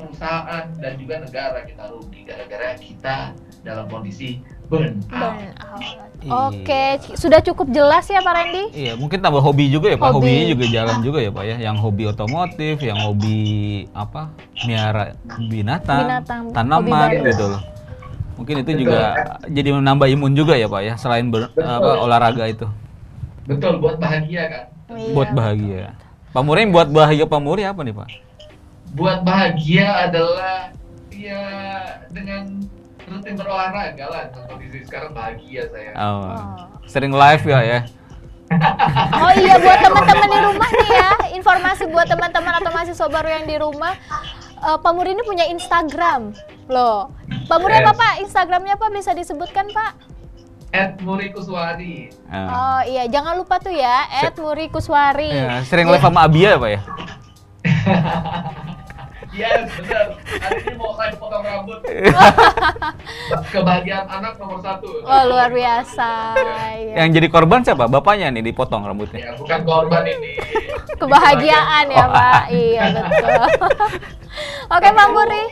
perusahaan 0.00 0.64
dan 0.80 0.92
juga 0.96 1.20
negara 1.20 1.60
kita 1.68 1.92
rugi 1.92 2.24
gara-gara 2.24 2.72
kita 2.80 3.36
dalam 3.60 3.84
kondisi 3.92 4.40
burn 4.70 4.94
out. 5.10 5.34
Burn 5.34 5.50
out. 5.58 6.08
Iya. 6.20 6.36
Oke, 6.46 6.82
sudah 7.16 7.40
cukup 7.40 7.72
jelas 7.72 8.04
ya 8.04 8.20
Pak 8.20 8.28
Randy? 8.30 8.64
Iya, 8.70 8.92
mungkin 8.94 9.18
tambah 9.18 9.40
hobi 9.40 9.66
juga 9.66 9.88
ya 9.88 9.96
Pak. 9.96 10.12
Hobi. 10.12 10.28
Hobinya 10.28 10.44
juga 10.48 10.64
jalan 10.68 10.96
juga 11.00 11.18
ya 11.18 11.30
Pak 11.32 11.44
ya. 11.44 11.56
Yang 11.58 11.76
hobi 11.80 12.02
otomotif, 12.06 12.76
yang 12.78 12.98
hobi 13.00 13.40
apa? 13.90 14.28
Miara 14.62 15.16
binatang, 15.42 16.04
Binatang, 16.04 16.42
hobi 16.44 16.54
tanaman 16.54 17.08
baru. 17.10 17.24
gitu 17.26 17.44
loh. 17.48 17.62
Mungkin 18.36 18.54
itu 18.58 18.70
Betul. 18.70 18.80
juga 18.84 19.00
jadi 19.48 19.68
menambah 19.74 20.06
imun 20.10 20.32
juga 20.32 20.54
ya 20.54 20.64
Pak 20.64 20.82
ya, 20.82 20.94
selain 20.94 21.28
ber- 21.28 21.48
Betul. 21.50 21.64
apa 21.64 21.90
olahraga 21.98 22.44
itu. 22.46 22.66
Betul, 23.44 23.80
buat 23.80 23.96
bahagia 23.96 24.42
kan. 24.46 24.64
Iya. 24.92 25.12
Buat 25.12 25.30
bahagia. 25.32 25.84
Pak 26.30 26.42
Muri 26.42 26.62
buat 26.68 26.88
bahagia 26.88 27.24
Pak 27.24 27.40
Muri 27.40 27.62
apa 27.64 27.80
nih 27.80 27.96
Pak? 27.96 28.08
buat 28.90 29.22
bahagia 29.22 29.86
adalah 30.04 30.74
ya 31.08 31.42
dengan 32.10 32.58
rutin 33.10 33.34
berolahraga 33.34 34.04
lah 34.06 34.22
kondisi 34.46 34.86
sekarang 34.86 35.10
bahagia 35.10 35.66
saya. 35.68 35.90
Oh. 35.98 36.22
Oh. 36.30 36.54
Sering 36.86 37.10
live 37.10 37.44
ya 37.44 37.60
ya. 37.60 37.80
Oh 39.14 39.30
iya 39.30 39.54
buat 39.58 39.78
teman-teman 39.78 40.26
di 40.26 40.40
rumah 40.42 40.66
nih 40.68 40.90
ya, 40.90 41.10
informasi 41.38 41.86
buat 41.86 42.10
teman-teman 42.10 42.58
atau 42.58 42.70
mahasiswa 42.70 43.06
baru 43.06 43.30
yang 43.30 43.46
di 43.46 43.54
rumah, 43.54 43.94
eh, 44.58 44.74
Pak 44.74 44.90
Muri 44.90 45.14
ini 45.14 45.22
punya 45.22 45.46
Instagram 45.46 46.34
loh. 46.66 47.14
Pak 47.46 47.58
Muri 47.62 47.78
apa 47.78 47.94
Yes. 47.94 48.00
Pak? 48.02 48.14
Instagramnya 48.26 48.74
apa 48.74 48.90
bisa 48.90 49.14
disebutkan 49.14 49.70
Pak? 49.70 49.92
At 50.70 50.98
Muri 50.98 51.30
Kuswari. 51.30 52.10
Ah. 52.26 52.46
Oh 52.50 52.80
iya, 52.86 53.06
jangan 53.06 53.38
lupa 53.38 53.58
tuh 53.58 53.70
ya, 53.70 54.06
at 54.18 54.34
Muri 54.34 54.66
Kuswari. 54.66 55.30
Iya, 55.30 55.62
sering 55.62 55.86
live 55.86 56.02
sama 56.02 56.26
Abia 56.26 56.54
ya 56.54 56.58
Pak 56.58 56.70
ya? 56.70 56.80
Yes, 59.30 59.70
benar. 59.78 60.18
Hari 60.18 60.58
ini 60.60 60.74
mau 60.74 60.90
live 60.92 61.16
potong 61.16 61.42
rambut. 61.42 61.78
Kebahagiaan 63.54 64.06
anak 64.10 64.34
nomor 64.36 64.58
satu. 64.58 64.90
Oh 65.00 65.22
luar 65.26 65.54
biasa. 65.54 66.34
Iya. 66.74 66.94
Yang 66.98 67.08
jadi 67.14 67.26
korban 67.30 67.62
siapa? 67.62 67.86
Bapaknya 67.86 68.34
nih 68.34 68.42
dipotong 68.44 68.82
rambutnya. 68.82 69.22
Ya, 69.22 69.32
bukan 69.38 69.60
korban 69.62 70.02
ini. 70.04 70.34
Kebahagiaan 70.98 71.84
ya 71.88 72.04
Pak. 72.06 72.42
Iya 72.50 72.82
betul. 72.90 73.30
Oke 74.74 74.88
Pak. 74.90 75.06
Ini, 75.10 75.42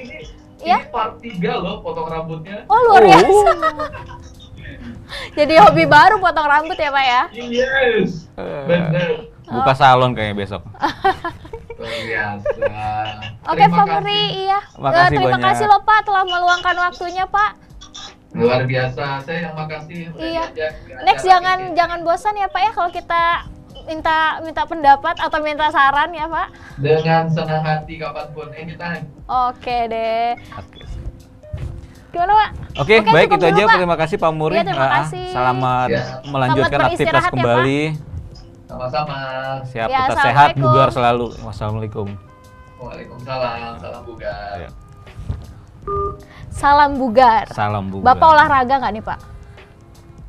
Ya. 0.58 0.82
ini 0.82 0.90
part 0.90 1.14
3 1.22 1.38
loh 1.54 1.78
potong 1.78 2.10
rambutnya. 2.10 2.66
Oh 2.66 2.78
luar 2.82 2.98
Oh. 2.98 3.06
biasa. 3.06 3.50
Jadi 5.38 5.54
hobi 5.54 5.86
baru 5.86 6.18
potong 6.18 6.50
rambut 6.50 6.74
ya 6.74 6.90
Pak 6.90 7.04
ya? 7.06 7.22
Yes. 7.30 8.26
Benar. 8.34 9.30
Buka 9.46 9.72
salon 9.72 10.18
kayaknya 10.18 10.34
besok. 10.36 10.66
Luar 11.78 11.94
biasa. 12.02 12.50
Oke 13.44 13.54
Terima 13.56 13.76
Pak. 13.78 13.86
Muri, 13.96 14.22
iya. 14.40 14.58
Makasih 14.74 14.98
Eh, 15.00 15.08
terima 15.14 15.30
banyak. 15.32 15.46
kasih 15.46 15.66
loh 15.66 15.80
Pak 15.80 15.98
telah 16.02 16.24
meluangkan 16.24 16.76
waktunya 16.76 17.24
Pak. 17.24 17.50
Luar 18.30 18.62
biasa. 18.62 19.04
Saya 19.22 19.38
yang 19.40 19.54
makasih. 19.54 20.00
Iya. 20.12 20.44
diajak 20.48 20.72
ke 20.76 20.92
Next 21.00 21.24
jangan 21.24 21.58
ini. 21.62 21.72
jangan 21.72 21.98
bosan 22.02 22.34
ya 22.34 22.46
Pak 22.46 22.60
ya 22.60 22.70
kalau 22.72 22.90
kita 22.90 23.22
minta 23.84 24.16
minta 24.42 24.62
pendapat 24.62 25.16
atau 25.16 25.38
minta 25.38 25.66
saran 25.68 26.10
ya 26.10 26.26
Pak? 26.26 26.46
Dengan 26.76 27.24
senang 27.26 27.62
hati 27.62 27.94
kapan 27.96 28.26
pun, 28.30 28.48
anytime. 28.52 29.06
Oke 29.24 29.78
deh. 29.86 30.34
Oke. 30.52 30.82
Gimana 32.08 32.32
Pak? 32.34 32.50
Oke, 32.76 32.94
Oke, 32.96 33.08
baik 33.08 33.28
itu 33.28 33.38
dulu, 33.38 33.48
aja. 33.48 33.62
Pak. 33.64 33.74
Terima 33.76 33.96
kasih 33.96 34.16
Pak 34.16 34.32
Muri. 34.32 34.56
Iya, 34.56 34.64
terima 34.66 34.82
Ah, 34.82 34.92
kasih. 34.98 35.26
Selamat 35.30 35.88
Ya. 35.88 36.02
melanjutkan 36.26 36.68
Selamat 36.74 36.90
aktivitas 36.90 37.22
beristirahat 37.22 37.32
ya, 37.32 37.44
Pak. 37.94 38.07
Sama-sama. 38.68 39.16
Siap, 39.64 39.88
Ya, 39.88 40.12
tetap 40.12 40.24
sehat, 40.28 40.48
bugar 40.60 40.88
selalu. 40.92 41.32
Wassalamualaikum. 41.40 42.12
Waalaikumsalam, 42.78 43.80
salam 43.80 44.02
bugar. 44.04 44.54
Ya. 44.60 44.70
Salam 46.52 46.90
bugar. 47.00 47.44
Salam 47.56 47.84
bugar. 47.88 48.06
Bapak 48.12 48.28
olahraga 48.28 48.74
nggak 48.76 48.92
nih 48.92 49.02
Pak? 49.02 49.18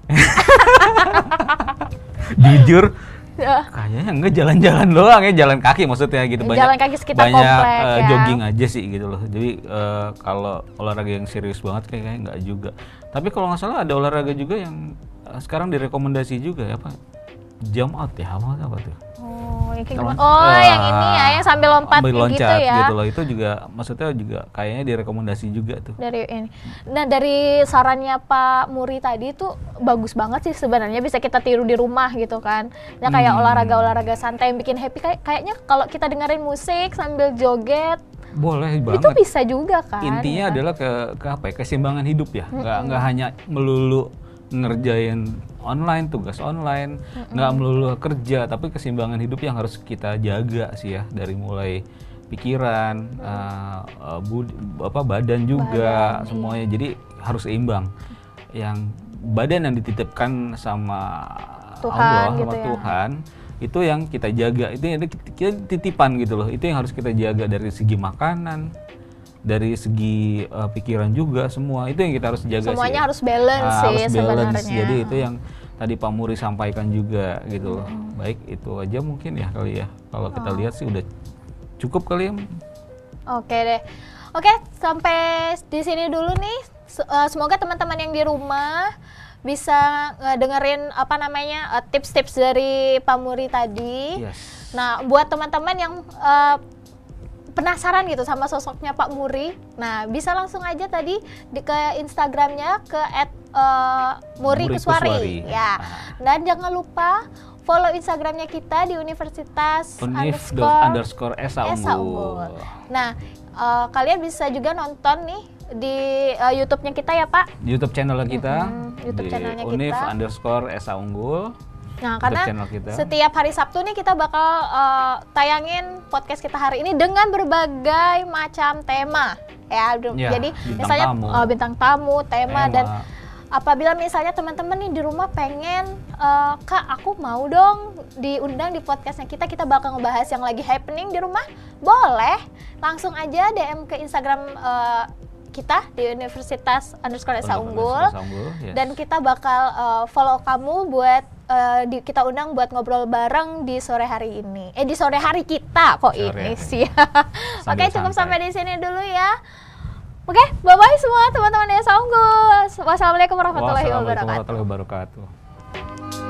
Jujur, 2.39 2.95
Ya. 3.39 3.63
kayaknya 3.71 4.11
enggak 4.11 4.33
jalan-jalan 4.35 4.87
doang 4.91 5.21
ya, 5.23 5.31
jalan 5.31 5.57
kaki 5.63 5.87
maksudnya 5.87 6.27
gitu 6.27 6.43
banyak. 6.43 6.59
Jalan 6.59 6.75
kaki 6.75 6.95
sekitar 6.99 7.23
banyak 7.23 7.39
komplek, 7.39 7.79
eh, 7.79 7.87
ya. 7.87 8.07
jogging 8.11 8.41
aja 8.43 8.65
sih 8.67 8.83
gitu 8.83 9.05
loh. 9.07 9.21
Jadi 9.23 9.49
eh, 9.63 10.07
kalau 10.19 10.55
olahraga 10.75 11.11
yang 11.11 11.27
serius 11.27 11.63
banget 11.63 11.83
kayaknya 11.87 12.13
enggak 12.19 12.37
juga. 12.43 12.69
Tapi 13.15 13.27
kalau 13.31 13.47
nggak 13.51 13.59
salah 13.63 13.87
ada 13.87 13.93
olahraga 13.95 14.35
juga 14.35 14.59
yang 14.59 14.91
eh, 15.23 15.39
sekarang 15.39 15.71
direkomendasi 15.71 16.35
juga 16.43 16.67
ya 16.67 16.75
Pak. 16.75 16.91
Jump 17.61 17.91
out 17.93 18.15
ya, 18.15 18.27
apa 18.31 18.55
apa 18.57 18.77
tuh? 18.79 18.95
Oh, 19.19 19.75
yang 19.75 19.83
kayak? 19.83 19.99
Oh, 19.99 20.15
Ah, 20.17 20.57
yang 20.57 20.81
ini 20.81 21.07
ya, 21.11 21.25
yang 21.35 21.43
sambil 21.43 21.69
lompat 21.71 21.99
sambil 21.99 22.07
kayak 22.09 22.23
loncat 22.23 22.39
gitu 22.57 22.63
ya. 22.63 22.87
loh. 22.89 23.03
Itu 23.03 23.21
juga 23.25 23.49
maksudnya 23.69 24.07
juga 24.11 24.39
kayaknya 24.49 24.83
direkomendasi 24.85 25.45
juga 25.49 25.75
tuh. 25.79 25.91
Dari 25.93 26.23
ini. 26.25 26.47
Nah, 26.85 27.03
dari 27.03 27.37
sarannya 27.63 28.15
Pak 28.21 28.69
Muri 28.69 28.97
tadi 28.97 29.31
tuh 29.31 29.53
bagus 29.77 30.13
banget 30.13 30.39
sih 30.45 30.55
sebenarnya 30.57 30.99
bisa 30.99 31.17
kita 31.17 31.37
tiru 31.37 31.61
di 31.61 31.75
rumah 31.75 32.09
gitu 32.11 32.39
kan. 32.39 32.71
Ya 32.97 33.07
kayak 33.07 33.27
Hmm. 33.29 33.39
olahraga-olahraga 33.39 34.15
santai 34.15 34.49
yang 34.49 34.57
bikin 34.57 34.75
happy 34.75 34.97
kayak 34.97 35.19
kayaknya 35.19 35.53
kalau 35.63 35.83
kita 35.85 36.05
dengerin 36.05 36.39
musik 36.39 36.91
sambil 36.91 37.31
joget 37.33 37.99
Boleh 38.31 38.77
banget. 38.77 38.99
itu 38.99 39.09
bisa 39.17 39.39
juga 39.41 39.81
kan. 39.81 39.99
intinya 40.01 40.37
ya 40.37 40.45
kan? 40.45 40.53
adalah 40.53 40.73
ke, 40.73 40.89
ke 41.15 41.27
apa 41.27 41.43
ya 41.45 41.53
keseimbangan 41.55 42.05
hidup 42.05 42.29
ya 42.31 42.45
nggak 42.47 42.77
nggak 42.85 43.01
hanya 43.01 43.25
melulu 43.45 44.13
ngerjain 44.49 45.29
online 45.61 46.09
tugas 46.09 46.41
online 46.41 46.97
nggak 47.29 47.51
melulu 47.53 47.93
kerja 48.01 48.49
tapi 48.49 48.73
keseimbangan 48.73 49.21
hidup 49.21 49.39
yang 49.45 49.55
harus 49.57 49.77
kita 49.77 50.17
jaga 50.17 50.73
sih 50.73 50.97
ya 50.97 51.05
dari 51.13 51.37
mulai 51.37 51.85
pikiran 52.29 52.95
eh, 53.19 53.79
eh, 53.89 54.19
bud- 54.29 54.53
apa 54.85 55.01
badan 55.01 55.49
juga 55.49 56.21
semuanya. 56.29 56.65
Jadi 56.69 56.87
harus 57.25 57.43
seimbang. 57.43 57.89
Yang 58.53 58.77
badan 59.33 59.65
yang 59.69 59.75
dititipkan 59.81 60.53
sama 60.55 61.25
Tuhan 61.81 61.99
Allah 61.99 62.25
gitu 62.37 62.45
sama 62.45 62.53
ya. 62.53 62.63
Tuhan 62.63 63.09
itu 63.59 63.79
yang 63.83 63.99
kita 64.07 64.29
jaga. 64.31 64.65
Itu 64.71 64.85
yang 64.85 64.99
kita 65.35 65.57
titipan 65.67 66.21
gitu 66.21 66.39
loh. 66.39 66.47
Itu 66.47 66.69
yang 66.69 66.77
harus 66.79 66.93
kita 66.93 67.11
jaga 67.11 67.49
dari 67.49 67.73
segi 67.73 67.97
makanan 67.97 68.71
dari 69.39 69.71
segi 69.73 70.17
uh, 70.45 70.67
pikiran 70.67 71.09
juga 71.09 71.47
semua 71.47 71.87
itu 71.87 71.97
yang 71.97 72.11
kita 72.11 72.25
harus 72.27 72.43
jaga 72.43 72.69
Semuanya 72.69 72.91
sih 72.93 73.03
harus 73.03 73.19
balance 73.21 73.63
Ah, 73.65 73.81
sih 73.81 73.95
harus 73.97 74.13
balance. 74.13 74.39
sebenarnya. 74.59 74.75
jadi 74.75 74.95
itu 74.99 75.15
yang 75.17 75.33
tadi 75.75 75.93
Pak 75.95 76.11
Muri 76.11 76.35
sampaikan 76.35 76.87
juga 76.89 77.39
gitu 77.45 77.79
loh 77.79 77.87
baik 78.15 78.35
itu 78.45 78.71
aja 78.75 78.99
mungkin 78.99 79.31
ya 79.33 79.47
kali 79.49 79.79
ya 79.79 79.87
kalau 80.07 80.27
Oh. 80.27 80.33
kita 80.33 80.49
lihat 80.53 80.73
sih 80.73 80.83
udah 80.83 81.03
cukup 81.77 82.03
kali 82.05 82.27
ya 82.27 82.33
Oke 83.29 83.53
deh. 83.55 83.81
Oke, 84.31 84.49
sampai 84.75 85.17
di 85.63 85.79
sini 85.79 86.05
dulu 86.05 86.33
nih. 86.33 86.59
Eh, 86.99 87.27
Semoga 87.27 87.55
teman-teman 87.55 87.93
yang 87.95 88.09
di 88.09 88.21
rumah 88.21 88.89
bisa 89.39 89.77
dengerin 90.35 90.89
apa 90.91 91.15
namanya 91.15 91.77
eh, 91.77 91.83
tips-tips 91.87 92.33
dari 92.33 92.73
Pak 92.99 93.17
Muri 93.17 93.45
tadi. 93.47 94.19
yes 94.19 94.57
Nah, 94.69 95.01
buat 95.03 95.25
teman-teman 95.27 95.75
yang 95.75 95.93
eh, 96.01 96.55
penasaran 97.53 98.05
gitu 98.07 98.23
sama 98.23 98.45
sosoknya 98.45 98.93
Pak 98.93 99.09
Muri, 99.11 99.53
nah 99.75 100.05
bisa 100.05 100.33
langsung 100.33 100.61
aja 100.61 100.85
tadi 100.85 101.17
di 101.49 101.61
ke 101.61 101.99
Instagramnya 101.99 102.81
ke 102.85 102.99
at, 102.99 103.29
eh, 103.33 104.11
Muri, 104.39 104.69
Muri 104.69 104.75
Kuswari. 104.77 105.09
Kuswari. 105.09 105.35
ya. 105.45 105.81
Dan 106.21 106.45
jangan 106.45 106.71
lupa 106.71 107.25
follow 107.63 107.93
Instagramnya 107.93 108.49
kita 108.49 108.89
di 108.89 108.97
Universitas 108.97 110.01
Unif 110.01 110.49
underscore 110.49 110.81
underscore 110.89 111.35
Esa 111.37 111.69
Esa 111.69 111.97
Unggul. 111.97 112.49
Unggul. 112.49 112.53
Nah, 112.89 113.13
eh, 113.53 113.85
kalian 113.93 114.19
bisa 114.21 114.49
juga 114.49 114.73
nonton 114.73 115.29
nih 115.29 115.41
di 115.77 115.97
eh, 116.33 116.53
YouTube-nya 116.57 116.97
kita 116.97 117.13
ya 117.13 117.25
Pak. 117.29 117.61
YouTube 117.61 117.93
channel 117.93 118.17
kita 118.25 118.65
Mm-mm, 118.65 119.05
YouTube 119.05 119.25
di 119.25 119.29
channelnya 119.29 119.63
Unif 119.69 119.93
kita. 119.93 120.09
underscore 120.09 120.65
Esa 120.73 120.97
Unggul 120.97 121.53
Nah, 121.99 122.15
karena 122.17 122.43
setiap 122.91 123.31
hari 123.35 123.51
Sabtu 123.51 123.83
nih 123.83 123.95
kita 123.95 124.15
bakal 124.15 124.47
eh, 124.65 125.15
tayangin 125.35 125.99
podcast 126.07 126.39
kita 126.39 126.55
hari 126.55 126.79
ini 126.79 126.95
dengan 126.95 127.27
berbagai 127.29 128.23
macam 128.25 128.83
tema. 128.83 129.35
Ya, 129.69 129.93
Ya, 130.17 130.33
jadi 130.33 130.49
bintang 130.49 130.79
misalnya 130.81 131.07
tamu. 131.13 131.27
eh, 131.29 131.45
bintang 131.45 131.73
tamu, 131.77 132.17
tema, 132.25 132.65
Tema. 132.65 132.73
dan 132.73 132.85
apabila 133.49 133.93
misalnya 133.93 134.33
teman-teman 134.33 134.81
nih 134.81 134.91
di 134.97 135.01
rumah 135.05 135.29
pengen 135.29 135.85
eh, 136.17 136.53
Kak, 136.65 136.83
aku 136.89 137.19
mau 137.21 137.45
dong 137.45 137.93
diundang 138.17 138.73
di 138.73 138.81
podcastnya 138.81 139.29
kita, 139.29 139.45
kita 139.45 139.69
bakal 139.69 139.93
ngebahas 139.93 140.25
yang 140.25 140.41
lagi 140.41 140.65
happening 140.65 141.13
di 141.13 141.21
rumah. 141.21 141.45
Boleh, 141.79 142.41
langsung 142.81 143.13
aja 143.13 143.53
DM 143.53 143.85
ke 143.85 144.01
Instagram 144.01 144.57
eh, 144.57 145.05
kita 145.49 145.81
di 145.93 146.05
Universitas 146.07 146.93
underscore 147.01 147.41
Esa 147.41 147.57
Unggul 147.57 148.05
Unggul, 148.13 148.53
yes. 148.61 148.73
dan 148.77 148.93
kita 148.93 149.17
bakal 149.17 149.61
uh, 149.73 150.03
follow 150.05 150.37
kamu 150.39 150.87
buat 150.87 151.25
uh, 151.49 151.81
di, 151.83 151.99
kita 151.99 152.23
undang 152.23 152.53
buat 152.53 152.69
ngobrol 152.69 153.09
bareng 153.09 153.65
di 153.65 153.81
sore 153.81 154.05
hari 154.05 154.39
ini. 154.39 154.71
Eh 154.77 154.85
di 154.85 154.93
sore 154.93 155.17
hari 155.17 155.43
kita 155.43 155.97
kok 155.97 156.13
Sore 156.13 156.29
ini 156.29 156.53
hari. 156.53 156.61
sih. 156.61 156.85
Oke, 157.65 157.65
Sambil 157.65 157.89
cukup 157.89 158.13
sampai 158.13 158.37
di 158.39 158.49
sini 158.53 158.77
dulu 158.77 159.01
ya. 159.01 159.41
Oke, 160.29 160.45
bye 160.61 160.77
bye 160.77 160.97
semua 161.01 161.33
teman-teman 161.33 161.67
Desa 161.67 161.97
Unggul. 161.97 162.85
Wassalamualaikum 162.85 163.33
warahmatullahi 163.33 163.89
Wassalamualaikum 163.89 164.29
wabarakatuh. 164.29 164.29
warahmatullahi 164.29 164.63
wabarakatuh 164.63 166.28